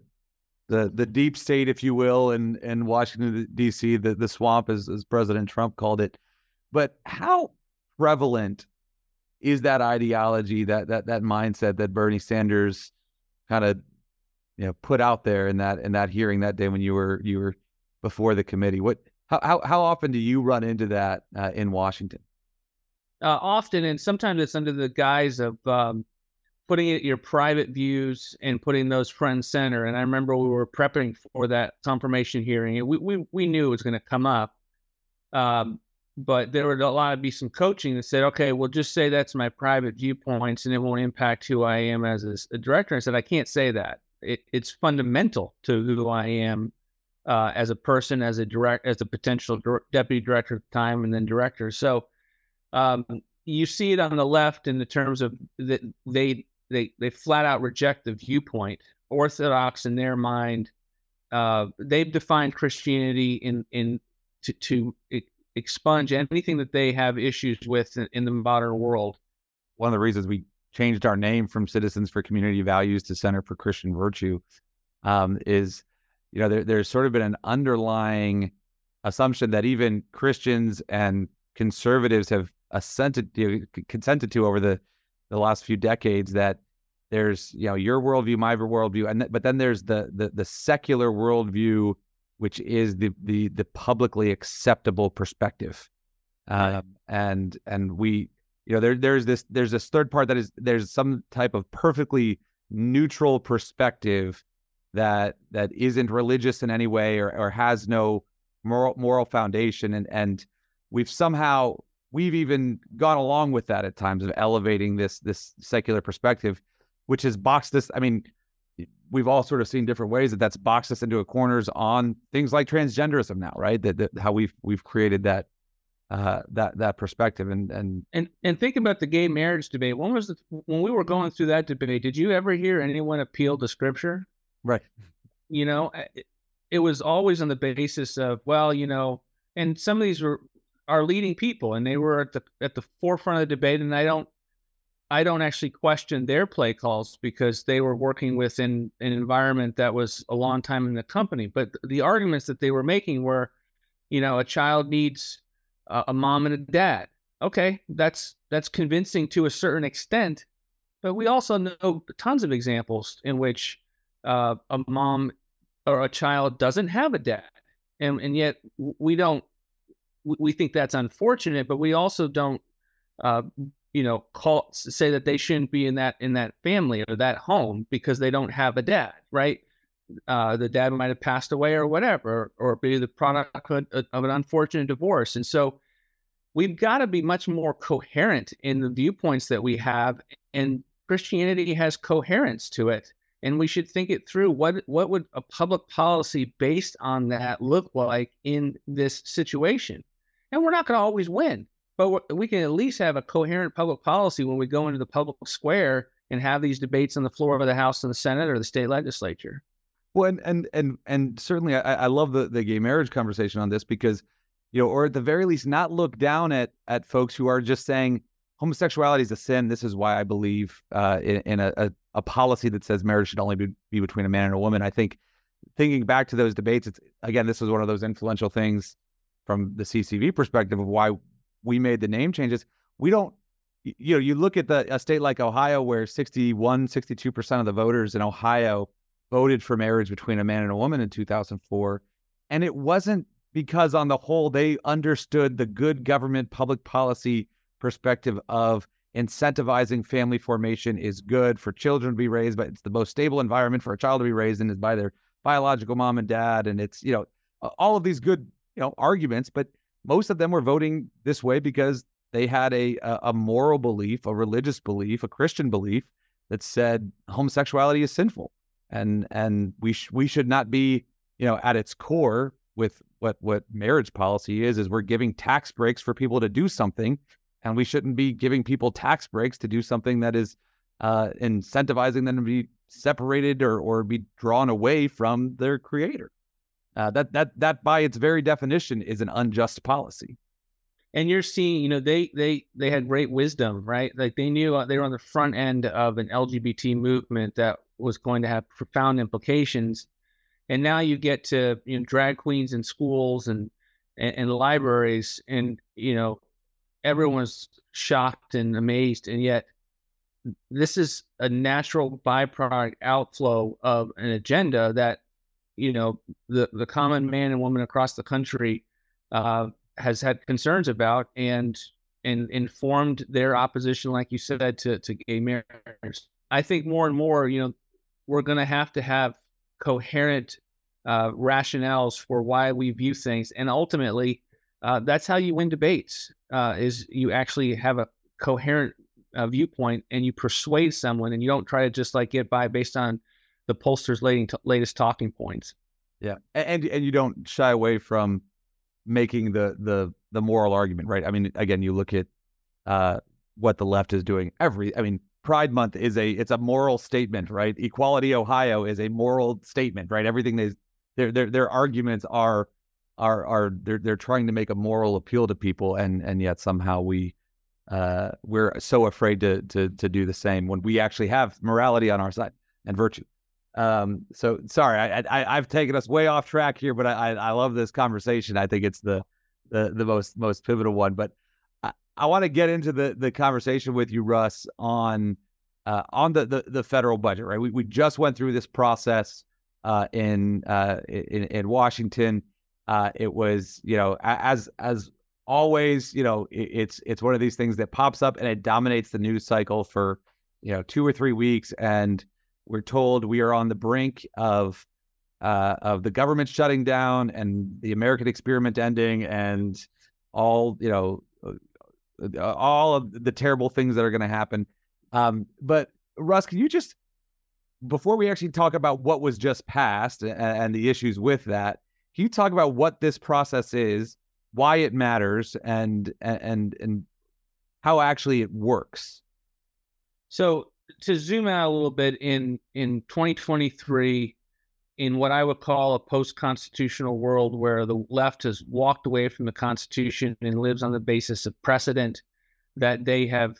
[0.68, 3.96] the the deep state, if you will, in in Washington D.C.
[3.96, 6.18] the the swamp, as as President Trump called it.
[6.72, 7.52] But how
[7.98, 8.66] prevalent
[9.46, 12.90] is that ideology, that that that mindset that Bernie Sanders
[13.48, 13.78] kind of
[14.56, 17.20] you know put out there in that in that hearing that day when you were
[17.22, 17.54] you were
[18.02, 18.80] before the committee?
[18.80, 22.18] What how how, how often do you run into that uh, in Washington?
[23.22, 26.04] Uh, often, and sometimes it's under the guise of um,
[26.66, 29.84] putting it your private views and putting those front and center.
[29.84, 33.66] And I remember we were prepping for that confirmation hearing, and we we, we knew
[33.66, 34.54] it was going to come up.
[35.32, 35.78] Um,
[36.16, 39.08] but there would a lot of be some coaching that said, okay, well, just say
[39.08, 42.96] that's my private viewpoints and it won't impact who I am as a, director.
[42.96, 44.00] I said, I can't say that.
[44.22, 46.72] It, it's fundamental to who I am
[47.26, 49.60] uh, as a person, as a direct, as a potential
[49.92, 51.70] deputy director at the time, and then director.
[51.70, 52.06] So
[52.72, 53.04] um,
[53.44, 57.44] you see it on the left in the terms of that they they they flat
[57.44, 58.80] out reject the viewpoint.
[59.10, 60.70] Orthodox in their mind,
[61.30, 64.00] uh, they've defined Christianity in in
[64.44, 64.96] to, to
[65.56, 69.18] expunge anything that they have issues with in, in the modern world.
[69.76, 73.42] One of the reasons we changed our name from Citizens for Community Values to Center
[73.42, 74.40] for Christian Virtue
[75.02, 75.82] um, is,
[76.32, 78.52] you know, there, there's sort of been an underlying
[79.04, 84.80] assumption that even Christians and conservatives have assented, know, consented to over the
[85.30, 86.58] the last few decades that
[87.10, 90.44] there's you know your worldview, my worldview, and th- but then there's the the the
[90.44, 91.94] secular worldview
[92.38, 95.88] which is the the the publicly acceptable perspective.
[96.48, 98.28] Um, and and we
[98.66, 101.70] you know there there's this there's this third part that is there's some type of
[101.70, 102.38] perfectly
[102.70, 104.44] neutral perspective
[104.94, 108.24] that that isn't religious in any way or, or has no
[108.64, 110.46] moral moral foundation and and
[110.90, 111.76] we've somehow
[112.12, 116.60] we've even gone along with that at times of elevating this this secular perspective,
[117.06, 118.24] which has boxed this I mean,
[119.10, 122.16] we've all sort of seen different ways that that's boxed us into a corners on
[122.32, 123.80] things like transgenderism now, right?
[123.82, 125.46] That, that how we've we've created that
[126.10, 129.96] uh, that that perspective and and and and think about the gay marriage debate.
[129.96, 132.02] When was the when we were going through that debate?
[132.02, 134.26] Did you ever hear anyone appeal to scripture?
[134.62, 134.82] Right.
[135.48, 136.26] You know, it,
[136.70, 139.22] it was always on the basis of well, you know,
[139.54, 140.40] and some of these were
[140.88, 143.80] our leading people, and they were at the at the forefront of the debate.
[143.80, 144.28] And I don't
[145.10, 149.94] I don't actually question their play calls because they were working within an environment that
[149.94, 151.46] was a long time in the company.
[151.46, 153.52] But the arguments that they were making were,
[154.10, 155.42] you know, a child needs
[155.86, 157.08] a, a mom and a dad.
[157.40, 160.46] Okay, that's that's convincing to a certain extent,
[161.02, 163.78] but we also know tons of examples in which
[164.24, 165.30] uh, a mom
[165.86, 167.44] or a child doesn't have a dad,
[168.00, 169.44] and and yet we don't.
[170.24, 172.60] We think that's unfortunate, but we also don't
[173.22, 173.42] uh,
[173.96, 177.38] you know call say that they shouldn't be in that in that family or that
[177.38, 179.60] home because they don't have a dad right?
[180.28, 184.30] Uh, the dad might have passed away or whatever or, be the product of an
[184.30, 185.34] unfortunate divorce.
[185.34, 185.80] And so
[186.54, 190.20] we've got to be much more coherent in the viewpoints that we have
[190.54, 194.50] and christianity has coherence to it and we should think it through.
[194.50, 200.02] What what would a public policy based on that look like in this situation?
[200.50, 203.74] And we're not going to always win but we can at least have a coherent
[203.74, 207.30] public policy when we go into the public square and have these debates on the
[207.30, 209.62] floor of the House and the Senate or the state legislature.
[210.14, 213.68] Well, and and and, and certainly, I, I love the, the gay marriage conversation on
[213.68, 214.22] this because,
[214.72, 217.60] you know, or at the very least, not look down at at folks who are
[217.60, 218.22] just saying
[218.56, 219.68] homosexuality is a sin.
[219.68, 223.28] This is why I believe uh, in, in a, a, a policy that says marriage
[223.28, 224.82] should only be, be between a man and a woman.
[224.82, 225.18] I think
[225.76, 228.96] thinking back to those debates, it's again, this is one of those influential things
[229.44, 231.10] from the CCV perspective of why
[231.66, 232.64] we made the name changes.
[232.96, 233.34] We don't,
[233.84, 237.72] you know, you look at the a state like Ohio where 61, 62% of the
[237.72, 238.88] voters in Ohio
[239.30, 242.02] voted for marriage between a man and a woman in 2004.
[242.48, 247.48] And it wasn't because, on the whole, they understood the good government public policy
[247.80, 252.90] perspective of incentivizing family formation is good for children to be raised, but it's the
[252.90, 256.18] most stable environment for a child to be raised in is by their biological mom
[256.18, 256.66] and dad.
[256.66, 257.24] And it's, you know,
[257.78, 259.68] all of these good, you know, arguments, but
[260.06, 264.34] most of them were voting this way because they had a, a moral belief, a
[264.34, 266.04] religious belief, a Christian belief
[266.50, 268.52] that said homosexuality is sinful,
[268.90, 271.04] and and we sh- we should not be,
[271.38, 275.72] you know, at its core with what what marriage policy is is we're giving tax
[275.72, 277.18] breaks for people to do something,
[277.62, 280.56] and we shouldn't be giving people tax breaks to do something that is
[281.00, 286.30] uh, incentivizing them to be separated or or be drawn away from their creator.
[286.96, 290.38] Uh, that that that by its very definition is an unjust policy.
[291.12, 294.12] And you're seeing, you know, they they they had great wisdom, right?
[294.16, 297.78] Like they knew uh, they were on the front end of an LGBT movement that
[297.98, 300.06] was going to have profound implications.
[300.68, 303.70] And now you get to you know drag queens in schools and
[304.16, 306.40] and, and libraries, and you know
[307.04, 309.66] everyone's shocked and amazed, and yet
[310.70, 315.20] this is a natural byproduct outflow of an agenda that
[315.76, 318.84] you know the the common man and woman across the country
[319.32, 321.78] uh, has had concerns about and
[322.24, 326.20] and informed their opposition, like you said, to to gay marriage.
[326.50, 327.74] I think more and more, you know,
[328.26, 329.34] we're going to have to have
[329.78, 330.58] coherent
[331.04, 334.42] uh, rationales for why we view things, and ultimately,
[334.82, 336.32] uh, that's how you win debates.
[336.52, 338.08] Uh, is you actually have a
[338.40, 338.94] coherent
[339.34, 342.68] uh, viewpoint and you persuade someone, and you don't try to just like get by
[342.68, 343.20] based on
[343.66, 344.22] the pollsters'
[344.64, 345.74] latest talking points.
[346.20, 348.42] Yeah, and and you don't shy away from
[349.04, 351.24] making the the the moral argument, right?
[351.24, 352.26] I mean, again, you look at
[352.86, 353.20] uh,
[353.56, 354.52] what the left is doing.
[354.60, 357.74] Every, I mean, Pride Month is a it's a moral statement, right?
[357.78, 360.26] Equality Ohio is a moral statement, right?
[360.26, 360.72] Everything they
[361.16, 362.68] their their their arguments are
[363.18, 366.60] are are they're they're trying to make a moral appeal to people, and and yet
[366.60, 367.34] somehow we
[367.88, 372.10] uh, we're so afraid to to to do the same when we actually have morality
[372.10, 372.52] on our side
[372.84, 373.24] and virtue.
[373.76, 377.50] Um, so sorry, I, I have taken us way off track here, but I, I
[377.50, 378.56] love this conversation.
[378.56, 379.22] I think it's the
[379.70, 381.14] the the most most pivotal one.
[381.14, 381.32] But
[381.82, 385.36] I, I want to get into the the conversation with you, Russ, on
[385.84, 387.44] uh, on the, the the federal budget.
[387.44, 389.44] Right, we we just went through this process
[389.84, 392.42] uh, in uh, in in Washington.
[392.88, 395.10] Uh, it was you know as as
[395.46, 398.62] always, you know it, it's it's one of these things that pops up and it
[398.62, 400.18] dominates the news cycle for
[400.62, 402.24] you know two or three weeks and
[402.66, 404.86] we're told we are on the brink of
[405.40, 409.78] uh, of the government shutting down and the American experiment ending and
[410.32, 414.66] all you know uh, all of the terrible things that are going to happen.
[415.12, 416.94] Um, but Russ, can you just
[417.86, 421.80] before we actually talk about what was just passed and, and the issues with that,
[422.14, 424.16] can you talk about what this process is,
[424.54, 427.04] why it matters, and and and
[427.82, 429.22] how actually it works?
[430.28, 434.36] So to zoom out a little bit in in 2023
[434.98, 439.28] in what I would call a post constitutional world where the left has walked away
[439.28, 442.22] from the Constitution and lives on the basis of precedent
[442.76, 443.56] that they have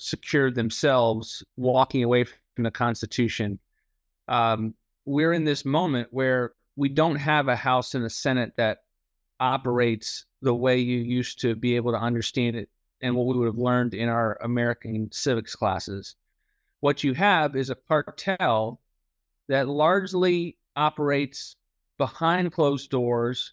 [0.00, 3.58] secured themselves walking away from the Constitution.
[4.26, 8.78] Um, we're in this moment where we don't have a House and a Senate that
[9.38, 12.68] operates the way you used to be able to understand it
[13.00, 16.16] and what we would have learned in our American civics classes.
[16.82, 18.80] What you have is a cartel
[19.46, 21.54] that largely operates
[21.96, 23.52] behind closed doors.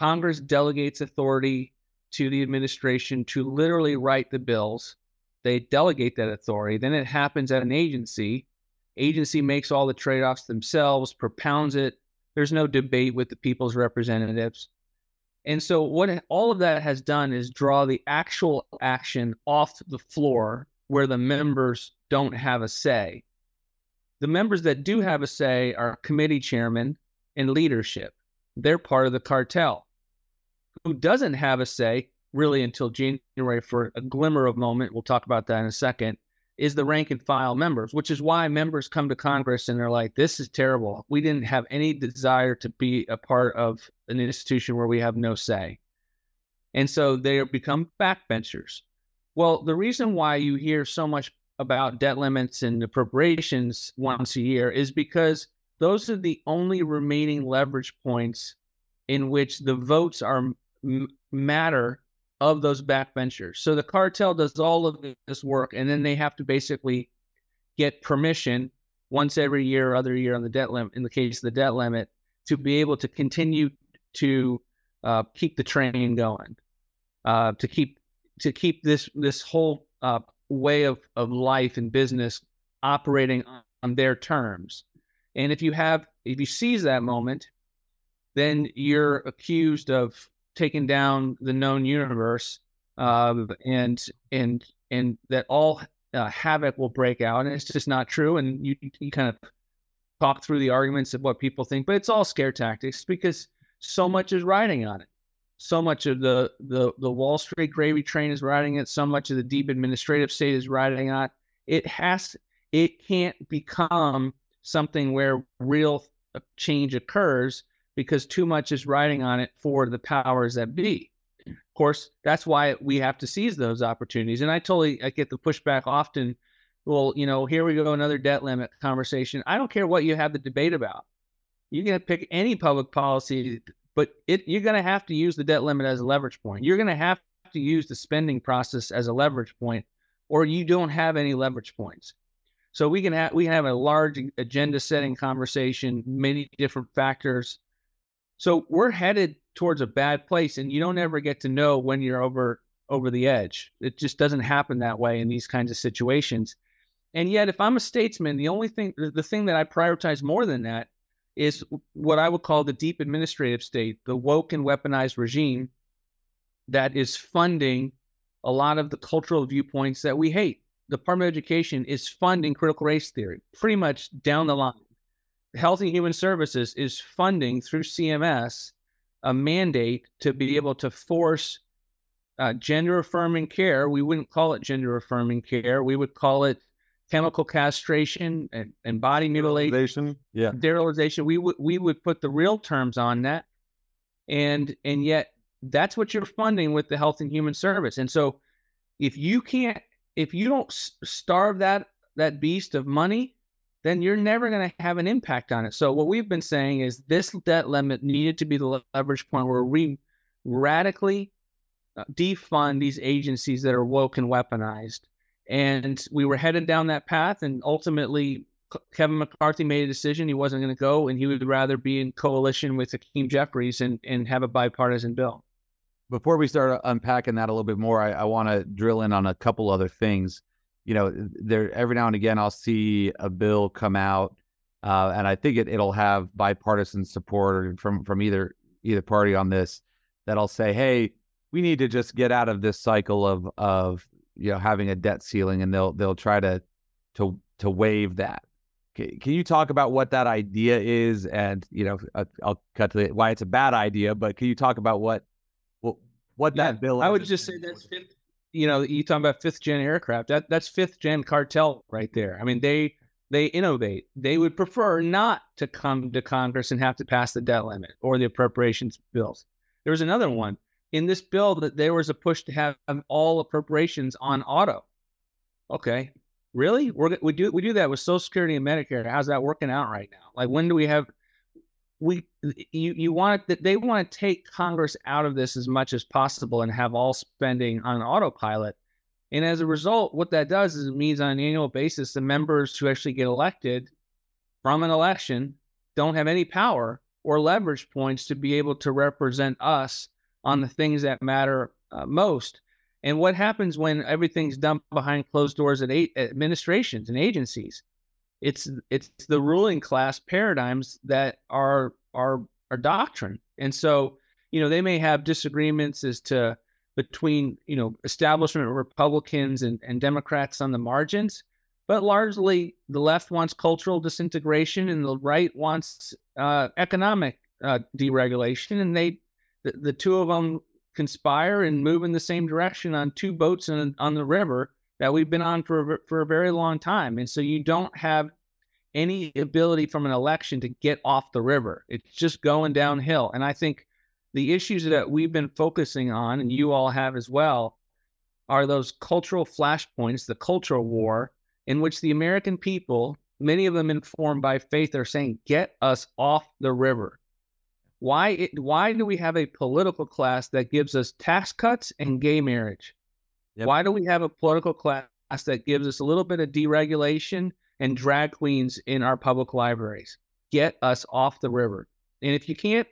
[0.00, 1.72] Congress delegates authority
[2.10, 4.96] to the administration to literally write the bills.
[5.44, 6.76] They delegate that authority.
[6.76, 8.48] Then it happens at an agency.
[8.96, 12.00] Agency makes all the trade offs themselves, propounds it.
[12.34, 14.68] There's no debate with the people's representatives.
[15.44, 20.00] And so, what all of that has done is draw the actual action off the
[20.00, 23.24] floor where the members don't have a say.
[24.20, 25.02] The members that do hmm.
[25.02, 26.96] have a say are committee chairman
[27.36, 28.14] and leadership.
[28.56, 29.86] They're part of the cartel.
[30.84, 35.24] Who doesn't have a say really until January for a glimmer of moment, we'll talk
[35.24, 36.18] about that in a second,
[36.56, 39.90] is the rank and file members, which is why members come to Congress and they're
[39.90, 41.04] like, this is terrible.
[41.08, 45.16] We didn't have any desire to be a part of an institution where we have
[45.16, 45.78] no say.
[46.74, 48.80] And so they become backbenchers.
[49.34, 51.32] Well, the reason why you hear so much
[51.64, 55.48] about debt limits and appropriations once a year is because
[55.80, 58.54] those are the only remaining leverage points
[59.08, 60.50] in which the votes are
[61.32, 62.00] matter
[62.40, 63.56] of those backbenchers.
[63.56, 67.08] So the cartel does all of this work, and then they have to basically
[67.76, 68.70] get permission
[69.10, 71.60] once every year or other year on the debt limit, in the case of the
[71.60, 72.08] debt limit,
[72.46, 73.70] to be able to continue
[74.14, 74.60] to
[75.02, 76.56] uh, keep the train going,
[77.24, 77.98] uh, to keep
[78.40, 82.40] to keep this this whole uh, way of, of life and business
[82.82, 83.44] operating
[83.82, 84.84] on their terms.
[85.34, 87.48] And if you have, if you seize that moment,
[88.34, 90.14] then you're accused of
[90.54, 92.60] taking down the known universe,
[92.98, 93.34] uh,
[93.64, 95.80] and and and that all
[96.12, 97.46] uh, havoc will break out.
[97.46, 98.36] And it's just not true.
[98.36, 99.36] And you you kind of
[100.20, 103.48] talk through the arguments of what people think, but it's all scare tactics because
[103.80, 105.08] so much is riding on it
[105.56, 108.88] so much of the, the the Wall Street gravy train is riding it.
[108.88, 111.30] So much of the deep administrative state is riding on
[111.66, 111.86] it.
[111.86, 112.36] Has
[112.72, 116.04] it can't become something where real
[116.56, 117.62] change occurs
[117.94, 121.10] because too much is riding on it for the powers that be.
[121.46, 124.40] Of course, that's why we have to seize those opportunities.
[124.40, 126.36] And I totally I get the pushback often.
[126.84, 129.42] Well, you know, here we go another debt limit conversation.
[129.46, 131.04] I don't care what you have the debate about.
[131.70, 133.62] You can pick any public policy
[133.94, 136.64] but it, you're going to have to use the debt limit as a leverage point.
[136.64, 137.20] You're going to have
[137.52, 139.86] to use the spending process as a leverage point,
[140.28, 142.14] or you don't have any leverage points.
[142.72, 147.60] So we can have we can have a large agenda setting conversation, many different factors.
[148.36, 152.02] So we're headed towards a bad place, and you don't ever get to know when
[152.02, 153.72] you're over over the edge.
[153.80, 156.56] It just doesn't happen that way in these kinds of situations.
[157.14, 160.44] And yet, if I'm a statesman, the only thing, the thing that I prioritize more
[160.44, 160.88] than that
[161.36, 165.70] is what I would call the deep administrative state, the woke and weaponized regime
[166.68, 167.92] that is funding
[168.44, 170.62] a lot of the cultural viewpoints that we hate.
[170.88, 174.74] The Department of Education is funding critical race theory pretty much down the line.
[175.54, 178.72] Health and Human Services is funding through CMS
[179.22, 181.60] a mandate to be able to force
[182.38, 183.88] uh, gender affirming care.
[183.88, 185.82] We wouldn't call it gender affirming care.
[185.82, 186.58] We would call it
[187.10, 191.24] chemical castration and, and body mutilation, yeah, sterilization.
[191.24, 193.44] We would we would put the real terms on that,
[194.28, 195.28] and and yet
[195.62, 197.98] that's what you're funding with the Health and Human Service.
[197.98, 198.40] And so,
[198.98, 199.80] if you can't,
[200.16, 200.72] if you don't
[201.04, 203.34] starve that that beast of money,
[203.82, 205.74] then you're never going to have an impact on it.
[205.74, 209.46] So what we've been saying is this debt limit needed to be the leverage point
[209.46, 209.98] where we
[210.44, 211.32] radically
[211.96, 215.00] uh, defund these agencies that are woke and weaponized
[215.48, 217.42] and we were headed down that path.
[217.42, 218.46] And ultimately,
[218.92, 222.00] Kevin McCarthy made a decision he wasn't going to go, and he would rather be
[222.00, 225.44] in coalition with Hakeem Jeffries and, and have a bipartisan bill.
[226.10, 229.12] Before we start unpacking that a little bit more, I, I want to drill in
[229.12, 230.42] on a couple other things.
[230.84, 234.36] You know, there every now and again I'll see a bill come out,
[234.82, 239.48] uh, and I think it, it'll have bipartisan support from from either either party on
[239.48, 239.80] this.
[240.26, 241.12] That'll say, "Hey,
[241.52, 244.06] we need to just get out of this cycle of of
[244.36, 246.62] you know having a debt ceiling, and they'll they'll try to
[247.16, 248.44] to to waive that.
[248.94, 252.92] Can, can you talk about what that idea is, and you know, uh, I'll cut
[252.92, 255.24] to the, why it's a bad idea, but can you talk about what
[255.80, 255.96] what
[256.36, 257.02] what yeah, that bill?
[257.02, 258.14] I would just say that's fifth.
[258.52, 260.28] You know, you talking about fifth gen aircraft.
[260.28, 262.38] That that's fifth gen cartel right there.
[262.40, 262.94] I mean, they
[263.30, 264.06] they innovate.
[264.14, 267.92] They would prefer not to come to Congress and have to pass the debt limit
[268.00, 269.44] or the appropriations bills.
[269.82, 270.56] There was another one
[270.94, 272.76] in this bill that there was a push to have
[273.08, 274.84] all appropriations on auto.
[275.68, 276.12] Okay,
[276.52, 276.92] really?
[276.92, 279.04] We're, we do we do that with Social Security and Medicare.
[279.04, 280.30] How's that working out right now?
[280.36, 281.10] Like when do we have
[281.98, 282.22] we
[282.70, 286.04] you you want that they want to take Congress out of this as much as
[286.04, 288.76] possible and have all spending on autopilot.
[289.32, 292.20] And as a result, what that does is it means on an annual basis, the
[292.20, 293.88] members who actually get elected
[294.62, 295.54] from an election
[295.96, 300.08] don't have any power or leverage points to be able to represent us
[300.44, 302.60] on the things that matter uh, most.
[303.02, 307.82] And what happens when everything's done behind closed doors at administrations and agencies?
[308.40, 313.38] It's it's the ruling class paradigms that are are are doctrine.
[313.58, 314.18] And so,
[314.50, 316.56] you know, they may have disagreements as to
[316.96, 321.42] between, you know, establishment Republicans and, and Democrats on the margins,
[321.88, 328.80] but largely the left wants cultural disintegration and the right wants uh, economic uh, deregulation.
[328.80, 329.18] And they
[329.64, 330.60] the, the two of them
[330.94, 335.12] conspire and move in the same direction on two boats on, on the river that
[335.12, 337.18] we've been on for, for a very long time.
[337.18, 338.30] And so you don't have
[338.94, 341.84] any ability from an election to get off the river.
[341.88, 343.32] It's just going downhill.
[343.34, 343.86] And I think
[344.34, 347.76] the issues that we've been focusing on, and you all have as well,
[348.48, 351.32] are those cultural flashpoints, the cultural war,
[351.66, 356.06] in which the American people, many of them informed by faith, are saying, get us
[356.18, 357.18] off the river.
[357.98, 362.10] Why it, why do we have a political class that gives us tax cuts and
[362.10, 362.18] mm-hmm.
[362.18, 362.94] gay marriage?
[363.56, 363.66] Yep.
[363.66, 365.06] Why do we have a political class
[365.46, 370.18] that gives us a little bit of deregulation and drag queens in our public libraries?
[370.50, 371.88] Get us off the river.
[372.20, 372.88] And if you can't,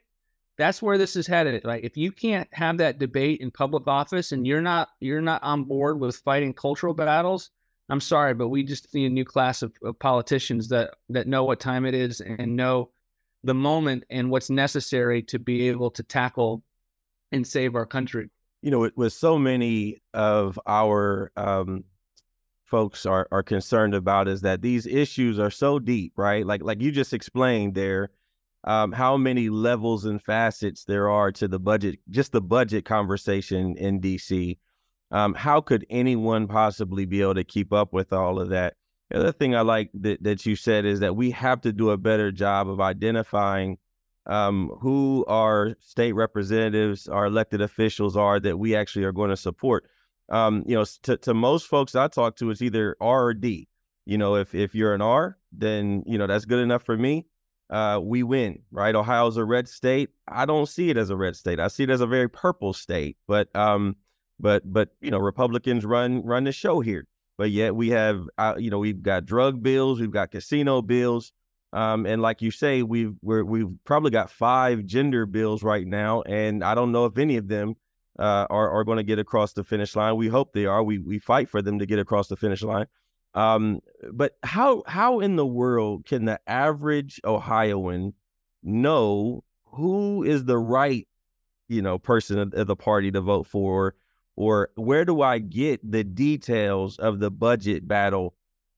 [0.58, 1.64] that's where this is headed.
[1.64, 1.84] Right?
[1.84, 5.64] If you can't have that debate in public office and you're not you're not on
[5.64, 7.50] board with fighting cultural battles,
[7.88, 11.44] I'm sorry, but we just need a new class of, of politicians that that know
[11.44, 12.90] what time it is and know
[13.44, 16.62] the moment and what's necessary to be able to tackle
[17.32, 18.30] and save our country.
[18.60, 21.84] You know, with, so many of our um,
[22.64, 26.46] folks are are concerned about is that these issues are so deep, right?
[26.46, 28.10] Like like you just explained there,
[28.64, 33.76] um, how many levels and facets there are to the budget, just the budget conversation
[33.76, 34.58] in DC.
[35.10, 38.74] Um, how could anyone possibly be able to keep up with all of that?
[39.12, 41.90] The other thing I like that, that you said is that we have to do
[41.90, 43.76] a better job of identifying
[44.24, 49.36] um, who our state representatives, our elected officials are that we actually are going to
[49.36, 49.84] support.
[50.30, 53.68] Um, you know, to, to most folks I talk to, it's either R or D.
[54.06, 57.26] You know, if if you're an R, then you know that's good enough for me.
[57.68, 58.94] Uh, we win, right?
[58.94, 60.08] Ohio's a red state.
[60.26, 61.60] I don't see it as a red state.
[61.60, 63.18] I see it as a very purple state.
[63.28, 63.96] But um,
[64.40, 67.06] but but you know, Republicans run run the show here
[67.42, 71.32] but yet we have uh, you know we've got drug bills we've got casino bills
[71.72, 76.22] um, and like you say we've we we've probably got five gender bills right now
[76.22, 77.74] and i don't know if any of them
[78.20, 80.14] uh, are, are going to get across the finish line.
[80.14, 80.84] We hope they are.
[80.84, 82.86] We we fight for them to get across the finish line.
[83.34, 83.80] Um,
[84.12, 88.14] but how how in the world can the average ohioan
[88.62, 91.08] know who is the right
[91.68, 93.96] you know person of the party to vote for
[94.36, 98.34] or where do I get the details of the budget battle?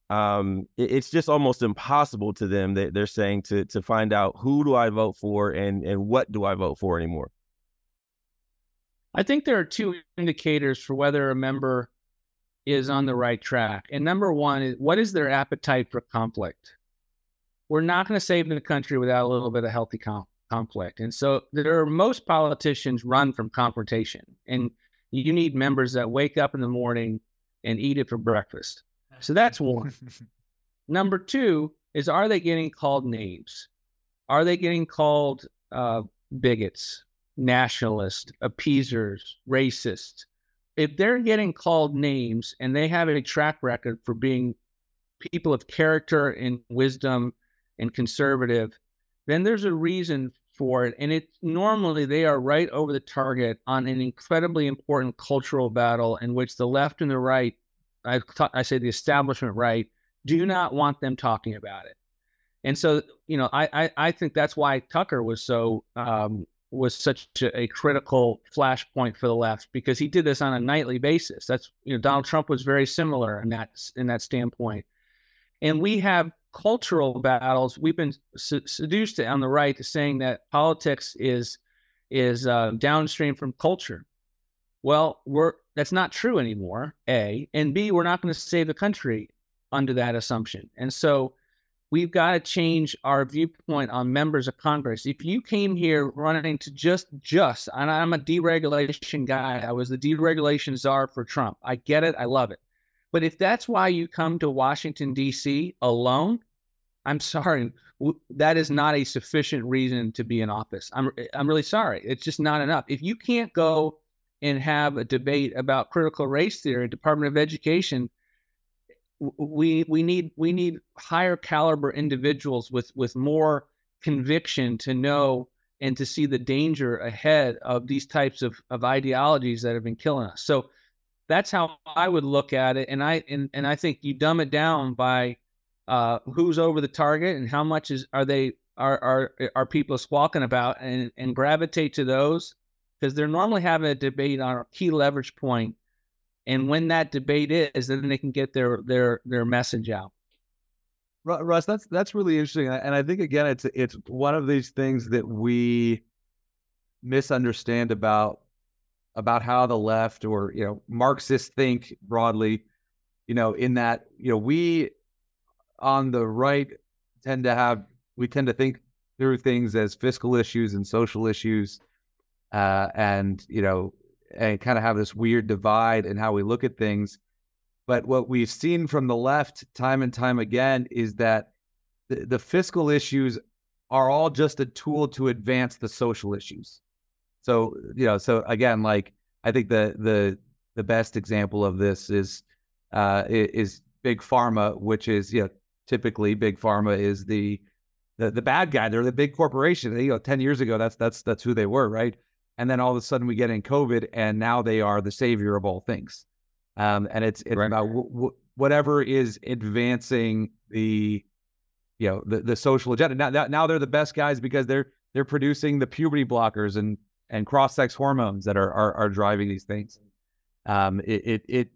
[0.09, 4.35] Um, it, it's just almost impossible to them that they're saying to to find out
[4.37, 7.31] who do I vote for and and what do I vote for anymore.
[9.15, 11.89] I think there are two indicators for whether a member
[12.65, 13.85] is on the right track.
[13.91, 16.73] And number one is what is their appetite for conflict?
[17.69, 20.99] We're not going to save the country without a little bit of healthy com- conflict.
[20.99, 24.21] And so there are most politicians run from confrontation.
[24.47, 24.71] And
[25.15, 27.19] you need members that wake up in the morning
[27.63, 28.83] and eat it for breakfast.
[29.19, 29.93] So that's one.
[30.87, 33.69] Number two is are they getting called names?
[34.27, 36.03] Are they getting called uh,
[36.39, 37.03] bigots,
[37.37, 40.25] nationalists, appeasers, racists?
[40.75, 44.55] If they're getting called names and they have a track record for being
[45.19, 47.33] people of character and wisdom
[47.79, 48.77] and conservative,
[49.27, 50.95] then there's a reason for it.
[50.99, 56.17] And it normally they are right over the target on an incredibly important cultural battle
[56.17, 57.55] in which the left and the right,
[58.03, 58.21] I,
[58.53, 59.87] I say the establishment right,
[60.25, 61.95] do not want them talking about it.
[62.63, 66.95] And so, you know, I, I, I think that's why Tucker was so um, was
[66.95, 70.97] such a, a, critical flashpoint for the left because he did this on a nightly
[70.97, 71.45] basis.
[71.45, 74.85] That's you know Donald Trump was very similar in that in that standpoint,
[75.65, 77.77] and we have cultural battles.
[77.77, 81.57] We've been seduced on the right to saying that politics is
[82.11, 84.05] is uh, downstream from culture.
[84.83, 86.93] Well, we're that's not true anymore.
[87.09, 89.29] A and B, we're not going to save the country
[89.71, 91.33] under that assumption, and so
[91.89, 95.07] we've got to change our viewpoint on members of Congress.
[95.07, 99.89] If you came here running to just just, and I'm a deregulation guy, I was
[99.89, 101.57] the deregulation czar for Trump.
[101.63, 102.59] I get it, I love it.
[103.11, 105.75] But if that's why you come to Washington D.C.
[105.81, 106.39] alone,
[107.05, 107.71] I'm sorry,
[108.31, 110.89] that is not a sufficient reason to be in office.
[110.93, 112.01] I'm eh, I'm really sorry.
[112.03, 112.85] It's just not enough.
[112.87, 113.99] If you can't go
[114.41, 118.09] and have a debate about critical race theory, Department of Education,
[119.19, 123.67] we we need we need higher caliber individuals with with more
[124.01, 125.47] conviction to know
[125.81, 129.95] and to see the danger ahead of these types of, of ideologies that have been
[129.95, 130.41] killing us.
[130.41, 130.69] So
[131.27, 132.89] that's how I would look at it.
[132.89, 135.37] And I and, and I think you dumb it down by
[135.87, 139.97] uh, who's over the target and how much is are they are are are people
[139.97, 142.55] squawking about and and gravitate to those
[142.99, 145.75] because they're normally having a debate on a key leverage point
[146.47, 150.11] and when that debate is then they can get their their their message out
[151.23, 155.09] russ that's that's really interesting and i think again it's it's one of these things
[155.09, 156.03] that we
[157.01, 158.41] misunderstand about
[159.15, 162.63] about how the left or you know marxists think broadly
[163.27, 164.89] you know in that you know we
[165.79, 166.69] on the right
[167.23, 167.85] tend to have
[168.17, 168.79] we tend to think
[169.17, 171.79] through things as fiscal issues and social issues
[172.51, 173.93] uh, and you know
[174.35, 177.19] and kind of have this weird divide in how we look at things.
[177.87, 181.51] But what we've seen from the left time and time again is that
[182.09, 183.37] the, the fiscal issues
[183.91, 186.81] are all just a tool to advance the social issues.
[187.45, 190.37] So, you know, so again, like I think the the
[190.75, 192.43] the best example of this is
[192.91, 195.49] uh, is big pharma, which is you know
[195.87, 197.61] typically big pharma is the
[198.17, 198.89] the, the bad guy.
[198.89, 199.97] They're the big corporation.
[199.99, 202.15] You know, ten years ago, that's that's that's who they were, right?
[202.57, 205.11] and then all of a sudden we get in COVID, and now they are the
[205.11, 206.25] savior of all things.
[206.77, 207.67] Um, and it's it's right.
[207.67, 211.23] about w- w- whatever is advancing the
[211.99, 213.15] you know the, the social agenda.
[213.15, 216.97] Now, now now they're the best guys because they're they're producing the puberty blockers and
[217.29, 219.99] and cross sex hormones that are, are are driving these things.
[220.65, 221.69] Um, it it, it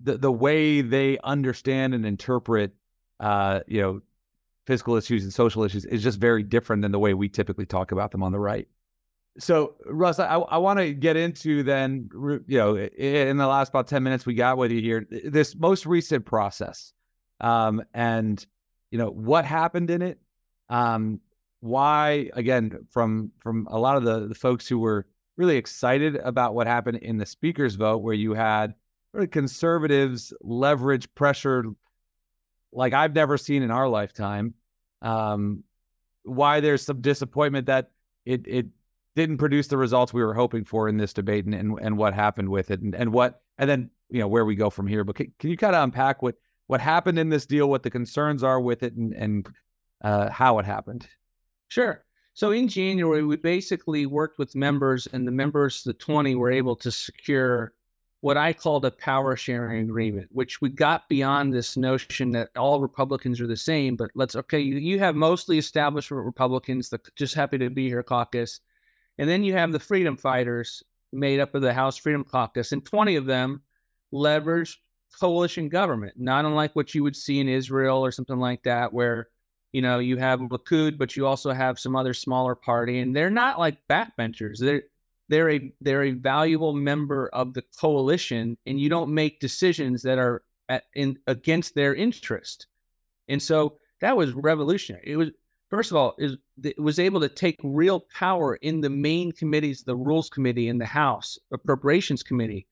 [0.00, 2.72] the the way they understand and interpret
[3.20, 4.00] uh, you know
[4.66, 7.92] fiscal issues and social issues is just very different than the way we typically talk
[7.92, 8.68] about them on the right.
[9.38, 12.08] So, Russ, I, I want to get into then,
[12.46, 15.84] you know, in the last about 10 minutes we got with you here, this most
[15.84, 16.92] recent process
[17.40, 18.44] um, and,
[18.90, 20.18] you know, what happened in it.
[20.68, 21.20] Um,
[21.66, 25.06] why, again, from from a lot of the, the folks who were
[25.36, 28.74] really excited about what happened in the speaker's vote, where you had
[29.12, 31.64] really conservatives leverage pressure
[32.72, 34.54] like I've never seen in our lifetime.
[35.02, 35.64] Um,
[36.24, 37.90] why there's some disappointment that
[38.24, 38.66] it it
[39.14, 42.12] didn't produce the results we were hoping for in this debate and, and, and what
[42.12, 45.04] happened with it and, and what and then you know where we go from here
[45.04, 46.34] but can, can you kind of unpack what
[46.66, 49.48] what happened in this deal what the concerns are with it and, and
[50.02, 51.08] uh, how it happened
[51.68, 52.04] sure.
[52.34, 56.76] So in january we basically worked with members and the members the 20 were able
[56.76, 57.72] to secure
[58.20, 62.80] what i called a power sharing agreement which we got beyond this notion that all
[62.80, 67.34] republicans are the same but let's okay you, you have mostly establishment republicans that just
[67.34, 68.60] happy to be here caucus
[69.18, 72.84] and then you have the freedom fighters made up of the House Freedom Caucus, and
[72.84, 73.62] 20 of them
[74.12, 74.76] leveraged
[75.18, 79.28] coalition government, not unlike what you would see in Israel or something like that, where
[79.76, 83.28] you know you have Likud, but you also have some other smaller party, and they're
[83.28, 84.58] not like backbenchers.
[84.58, 84.84] They're
[85.28, 90.18] they're a they're a valuable member of the coalition, and you don't make decisions that
[90.18, 92.68] are at, in against their interest.
[93.28, 95.04] And so that was revolutionary.
[95.04, 95.28] It was
[95.68, 96.38] first of all, is
[96.78, 100.86] was able to take real power in the main committees, the Rules Committee in the
[100.86, 102.66] House, Appropriations Committee,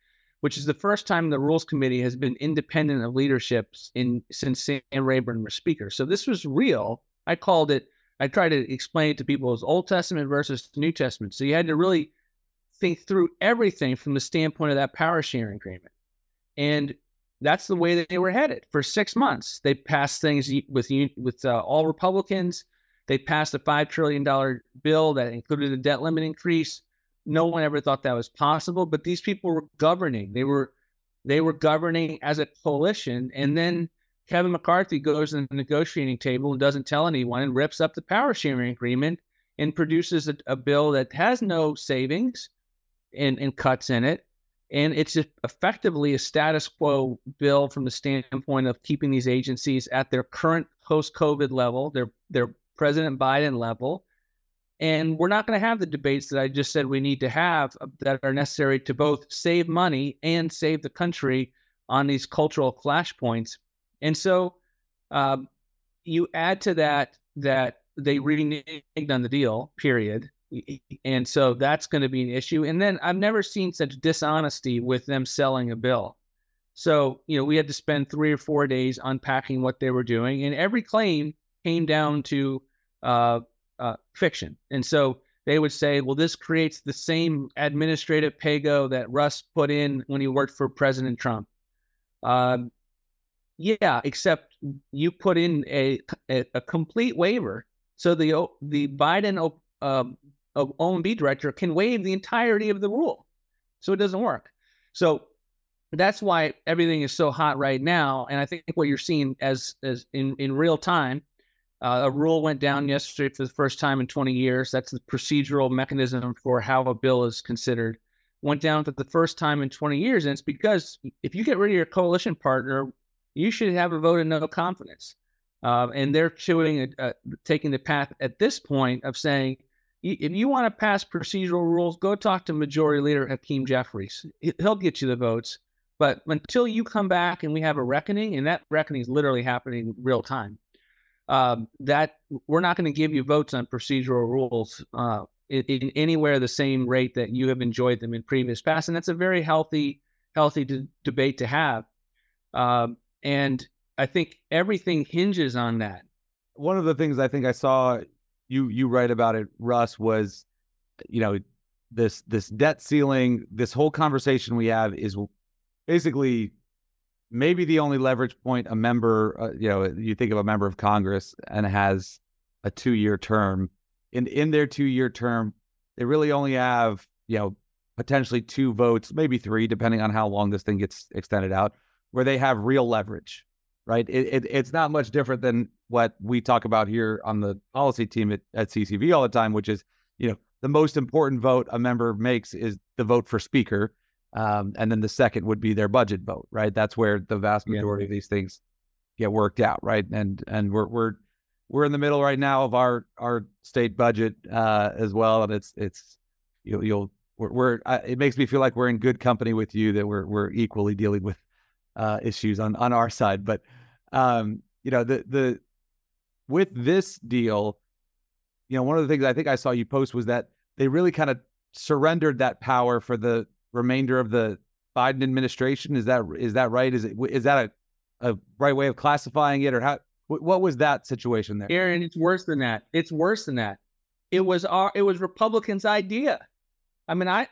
[0.44, 4.62] which is the first time the Rules Committee has been independent of leadership in since
[4.62, 5.88] Sam Rayburn was Speaker.
[5.88, 7.00] So this was real.
[7.26, 7.88] I called it.
[8.20, 11.32] I tried to explain it to people as Old Testament versus New Testament.
[11.32, 12.10] So you had to really
[12.78, 15.92] think through everything from the standpoint of that power sharing agreement.
[16.58, 16.94] And
[17.40, 19.60] that's the way that they were headed for six months.
[19.64, 22.66] They passed things with with uh, all Republicans.
[23.06, 26.82] They passed a $5 trillion bill that included a debt limit increase.
[27.26, 30.32] No one ever thought that was possible, but these people were governing.
[30.32, 30.72] They were
[31.24, 33.30] they were governing as a coalition.
[33.34, 33.88] And then
[34.28, 38.02] Kevin McCarthy goes to the negotiating table and doesn't tell anyone and rips up the
[38.02, 39.20] power sharing agreement
[39.58, 42.50] and produces a, a bill that has no savings
[43.16, 44.24] and, and cuts in it.
[44.70, 50.10] And it's effectively a status quo bill from the standpoint of keeping these agencies at
[50.10, 54.03] their current post COVID level, their, their President Biden level.
[54.84, 57.30] And we're not going to have the debates that I just said we need to
[57.30, 61.54] have that are necessary to both save money and save the country
[61.88, 63.56] on these cultural flashpoints.
[64.02, 64.56] And so
[65.10, 65.48] um,
[66.04, 70.28] you add to that that they reneged on the deal, period.
[71.02, 72.66] And so that's going to be an issue.
[72.66, 76.18] And then I've never seen such dishonesty with them selling a bill.
[76.74, 80.04] So, you know, we had to spend three or four days unpacking what they were
[80.04, 80.44] doing.
[80.44, 81.32] And every claim
[81.64, 82.60] came down to
[83.02, 83.40] uh,
[83.84, 84.56] uh, fiction.
[84.70, 89.70] And so they would say, well, this creates the same administrative pay-go that Russ put
[89.70, 91.46] in when he worked for President Trump.
[92.22, 92.72] Um,
[93.58, 94.56] yeah, except
[94.90, 97.66] you put in a, a, a complete waiver.
[97.96, 99.52] So the the Biden
[100.56, 103.26] OMB director can waive the entirety of the rule.
[103.80, 104.48] So it doesn't work.
[104.94, 105.26] So
[105.92, 108.26] that's why everything is so hot right now.
[108.30, 111.22] And I think what you're seeing as as in, in real time,
[111.84, 114.70] uh, a rule went down yesterday for the first time in 20 years.
[114.70, 117.98] That's the procedural mechanism for how a bill is considered.
[118.40, 120.24] Went down for the first time in 20 years.
[120.24, 122.90] And it's because if you get rid of your coalition partner,
[123.34, 125.16] you should have a vote of no confidence.
[125.62, 127.12] Uh, and they're chewing, uh,
[127.44, 129.58] taking the path at this point of saying,
[130.02, 134.24] if you want to pass procedural rules, go talk to Majority Leader Hakeem Jeffries.
[134.40, 135.58] He'll get you the votes.
[135.98, 139.42] But until you come back and we have a reckoning, and that reckoning is literally
[139.42, 140.58] happening real time,
[141.28, 142.16] um, that
[142.46, 146.48] we're not going to give you votes on procedural rules uh, in, in, anywhere the
[146.48, 150.02] same rate that you have enjoyed them in previous past, and that's a very healthy,
[150.34, 151.84] healthy d- debate to have.
[152.52, 153.66] Um, and
[153.96, 156.02] I think everything hinges on that.
[156.54, 158.00] One of the things I think I saw
[158.48, 160.44] you you write about it, Russ, was
[161.08, 161.38] you know
[161.90, 165.16] this this debt ceiling, this whole conversation we have is
[165.86, 166.52] basically
[167.34, 170.66] maybe the only leverage point a member, uh, you know, you think of a member
[170.66, 172.20] of Congress and has
[172.62, 173.70] a two year term.
[174.12, 175.52] In in their two year term,
[175.96, 177.56] they really only have you know
[177.96, 181.74] potentially two votes, maybe three, depending on how long this thing gets extended out,
[182.12, 183.44] where they have real leverage
[183.86, 184.08] right?
[184.08, 188.06] It, it, it's not much different than what we talk about here on the policy
[188.06, 189.84] team at, at CCV all the time, which is,
[190.18, 193.94] you know, the most important vote a member makes is the vote for speaker.
[194.34, 196.74] Um, and then the second would be their budget vote, right?
[196.74, 198.06] That's where the vast majority yeah.
[198.06, 198.60] of these things
[199.16, 200.04] get worked out, right?
[200.10, 201.12] And and we're we're
[201.68, 205.52] we're in the middle right now of our our state budget uh, as well, and
[205.52, 206.18] it's it's
[206.64, 209.74] you'll, you'll we're, we're uh, it makes me feel like we're in good company with
[209.74, 211.38] you that we're we're equally dealing with
[211.96, 213.44] uh, issues on on our side.
[213.44, 213.62] But
[214.12, 215.60] um, you know, the the
[216.48, 217.78] with this deal,
[218.68, 220.88] you know, one of the things I think I saw you post was that they
[220.88, 221.38] really kind of
[221.72, 224.58] surrendered that power for the remainder of the
[224.96, 225.96] Biden administration.
[225.96, 226.94] Is that is that right?
[226.94, 227.70] Is it is that
[228.20, 229.98] a, a right way of classifying it, or how?
[230.26, 231.70] What was that situation there?
[231.70, 232.84] Aaron, it's worse than that.
[232.94, 233.78] It's worse than that.
[234.30, 236.40] It was our, it was Republicans' idea.
[237.06, 237.46] I mean, I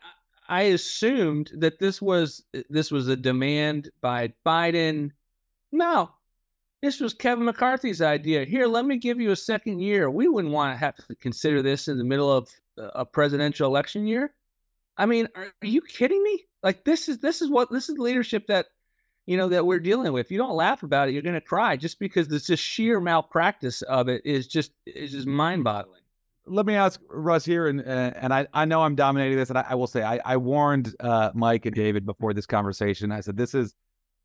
[0.48, 5.10] I assumed that this was this was a demand by Biden.
[5.70, 6.10] No,
[6.82, 8.44] this was Kevin McCarthy's idea.
[8.44, 10.10] Here, let me give you a second year.
[10.10, 12.48] We wouldn't want to have to consider this in the middle of
[12.78, 14.34] uh, a presidential election year.
[15.02, 16.44] I mean, are, are you kidding me?
[16.62, 18.66] Like this is this is what this is leadership that
[19.26, 20.30] you know that we're dealing with.
[20.30, 23.82] You don't laugh about it, you're going to cry just because this just sheer malpractice
[23.82, 26.02] of it is just is just mind boggling
[26.46, 29.58] let me ask Russ here, and uh, and I, I know I'm dominating this, and
[29.58, 33.12] I, I will say I, I warned uh, Mike and David before this conversation.
[33.12, 33.74] I said this is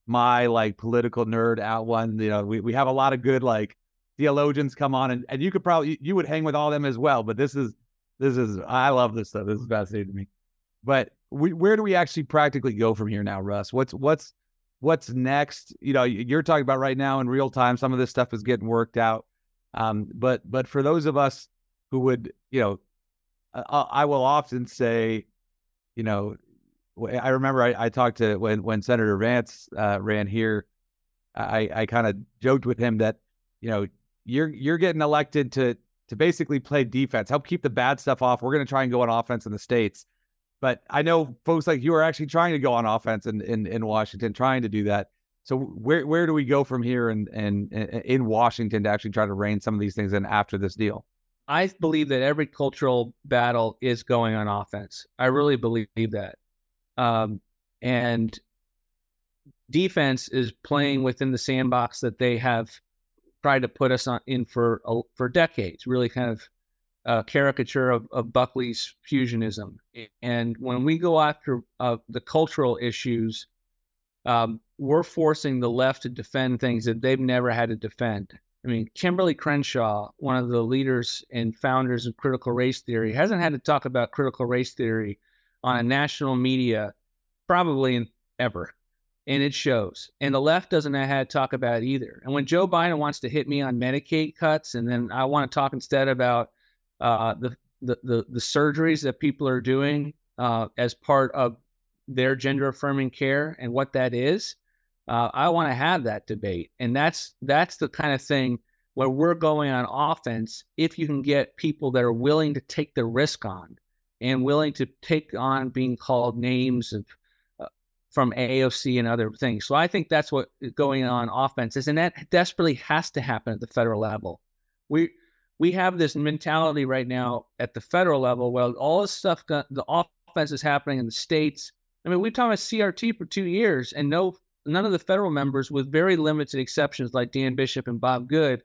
[0.08, 2.18] my like political nerd out one.
[2.20, 3.78] You know, we, we have a lot of good like
[4.18, 6.98] theologians come on, and, and you could probably you would hang with all them as
[6.98, 7.24] well.
[7.24, 7.76] But this is
[8.20, 9.46] this is I love this stuff.
[9.46, 10.28] This is fascinating to me.
[10.88, 13.74] But we, where do we actually practically go from here now, Russ?
[13.74, 14.34] What's what's
[14.80, 15.76] what's next?
[15.82, 17.76] You know, you're talking about right now in real time.
[17.76, 19.26] Some of this stuff is getting worked out.
[19.74, 21.50] Um, but but for those of us
[21.92, 22.80] who would, you know,
[23.54, 25.26] I, I will often say,
[25.98, 26.38] you know,
[26.98, 30.68] I remember I, I talked to when when Senator Vance uh, ran here.
[31.36, 33.18] I I kind of joked with him that
[33.60, 33.88] you know
[34.24, 35.76] you're you're getting elected to
[36.08, 38.42] to basically play defense, help keep the bad stuff off.
[38.42, 40.06] We're going to try and go on offense in the states.
[40.60, 43.68] But I know folks like you are actually trying to go on offense in in,
[43.68, 45.10] in Washington, trying to do that.
[45.44, 49.26] So where where do we go from here and and in Washington to actually try
[49.26, 51.06] to rein some of these things in after this deal?
[51.48, 55.06] I believe that every cultural battle is going on offense.
[55.18, 56.36] I really believe that.
[56.98, 57.40] Um,
[57.82, 58.38] and
[59.70, 62.70] defense is playing within the sandbox that they have
[63.44, 64.82] tried to put us on in for
[65.14, 65.88] for decades.
[65.88, 66.42] Really, kind of
[67.08, 69.78] a caricature of, of Buckley's fusionism.
[70.22, 73.48] And when we go after uh, the cultural issues,
[74.26, 78.34] um, we're forcing the left to defend things that they've never had to defend.
[78.66, 83.42] I mean, Kimberly Crenshaw, one of the leaders and founders of critical race theory, hasn't
[83.42, 85.18] had to talk about critical race theory
[85.64, 86.94] on a national media
[87.48, 88.74] probably in, ever.
[89.28, 90.12] And it shows.
[90.20, 92.22] And the left doesn't know how to talk about it either.
[92.26, 95.50] And when Joe Biden wants to hit me on Medicaid cuts, and then I want
[95.50, 96.52] to talk instead about
[97.00, 101.58] uh, the, the, the the surgeries that people are doing uh, as part of
[102.08, 104.56] their gender affirming care and what that is.
[105.08, 108.60] Uh, I want to have that debate, and that's that's the kind of thing
[108.94, 110.64] where we're going on offense.
[110.76, 113.78] If you can get people that are willing to take the risk on
[114.20, 117.06] and willing to take on being called names of
[117.60, 117.68] uh,
[118.10, 121.98] from AOC and other things, so I think that's what going on offense is, and
[121.98, 124.42] that desperately has to happen at the federal level.
[124.90, 125.12] We
[125.60, 128.52] we have this mentality right now at the federal level.
[128.52, 131.72] Well, all this stuff, the offense is happening in the states.
[132.06, 135.32] I mean, we've talked about CRT for two years, and no, none of the federal
[135.32, 138.64] members, with very limited exceptions like Dan Bishop and Bob Good,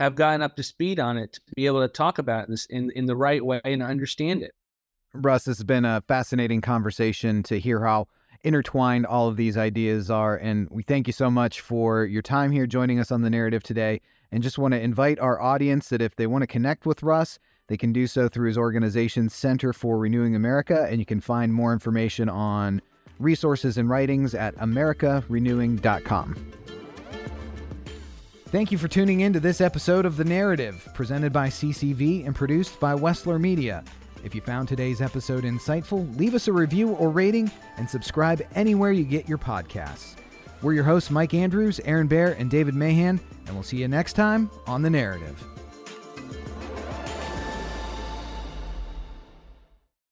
[0.00, 2.90] have gotten up to speed on it to be able to talk about this in,
[2.96, 4.52] in the right way and understand it.
[5.12, 8.08] Russ, this has been a fascinating conversation to hear how
[8.42, 10.36] intertwined all of these ideas are.
[10.36, 13.62] And we thank you so much for your time here joining us on the narrative
[13.62, 14.00] today
[14.32, 17.38] and just want to invite our audience that if they want to connect with Russ,
[17.68, 21.54] they can do so through his organization, Center for Renewing America, and you can find
[21.54, 22.82] more information on
[23.18, 26.52] resources and writings at americarenewing.com.
[28.46, 32.34] Thank you for tuning in to this episode of The Narrative, presented by CCV and
[32.34, 33.84] produced by Wessler Media.
[34.24, 38.90] If you found today's episode insightful, leave us a review or rating and subscribe anywhere
[38.90, 40.19] you get your podcasts.
[40.62, 44.12] We're your hosts, Mike Andrews, Aaron Baer, and David Mahan, and we'll see you next
[44.12, 45.42] time on The Narrative.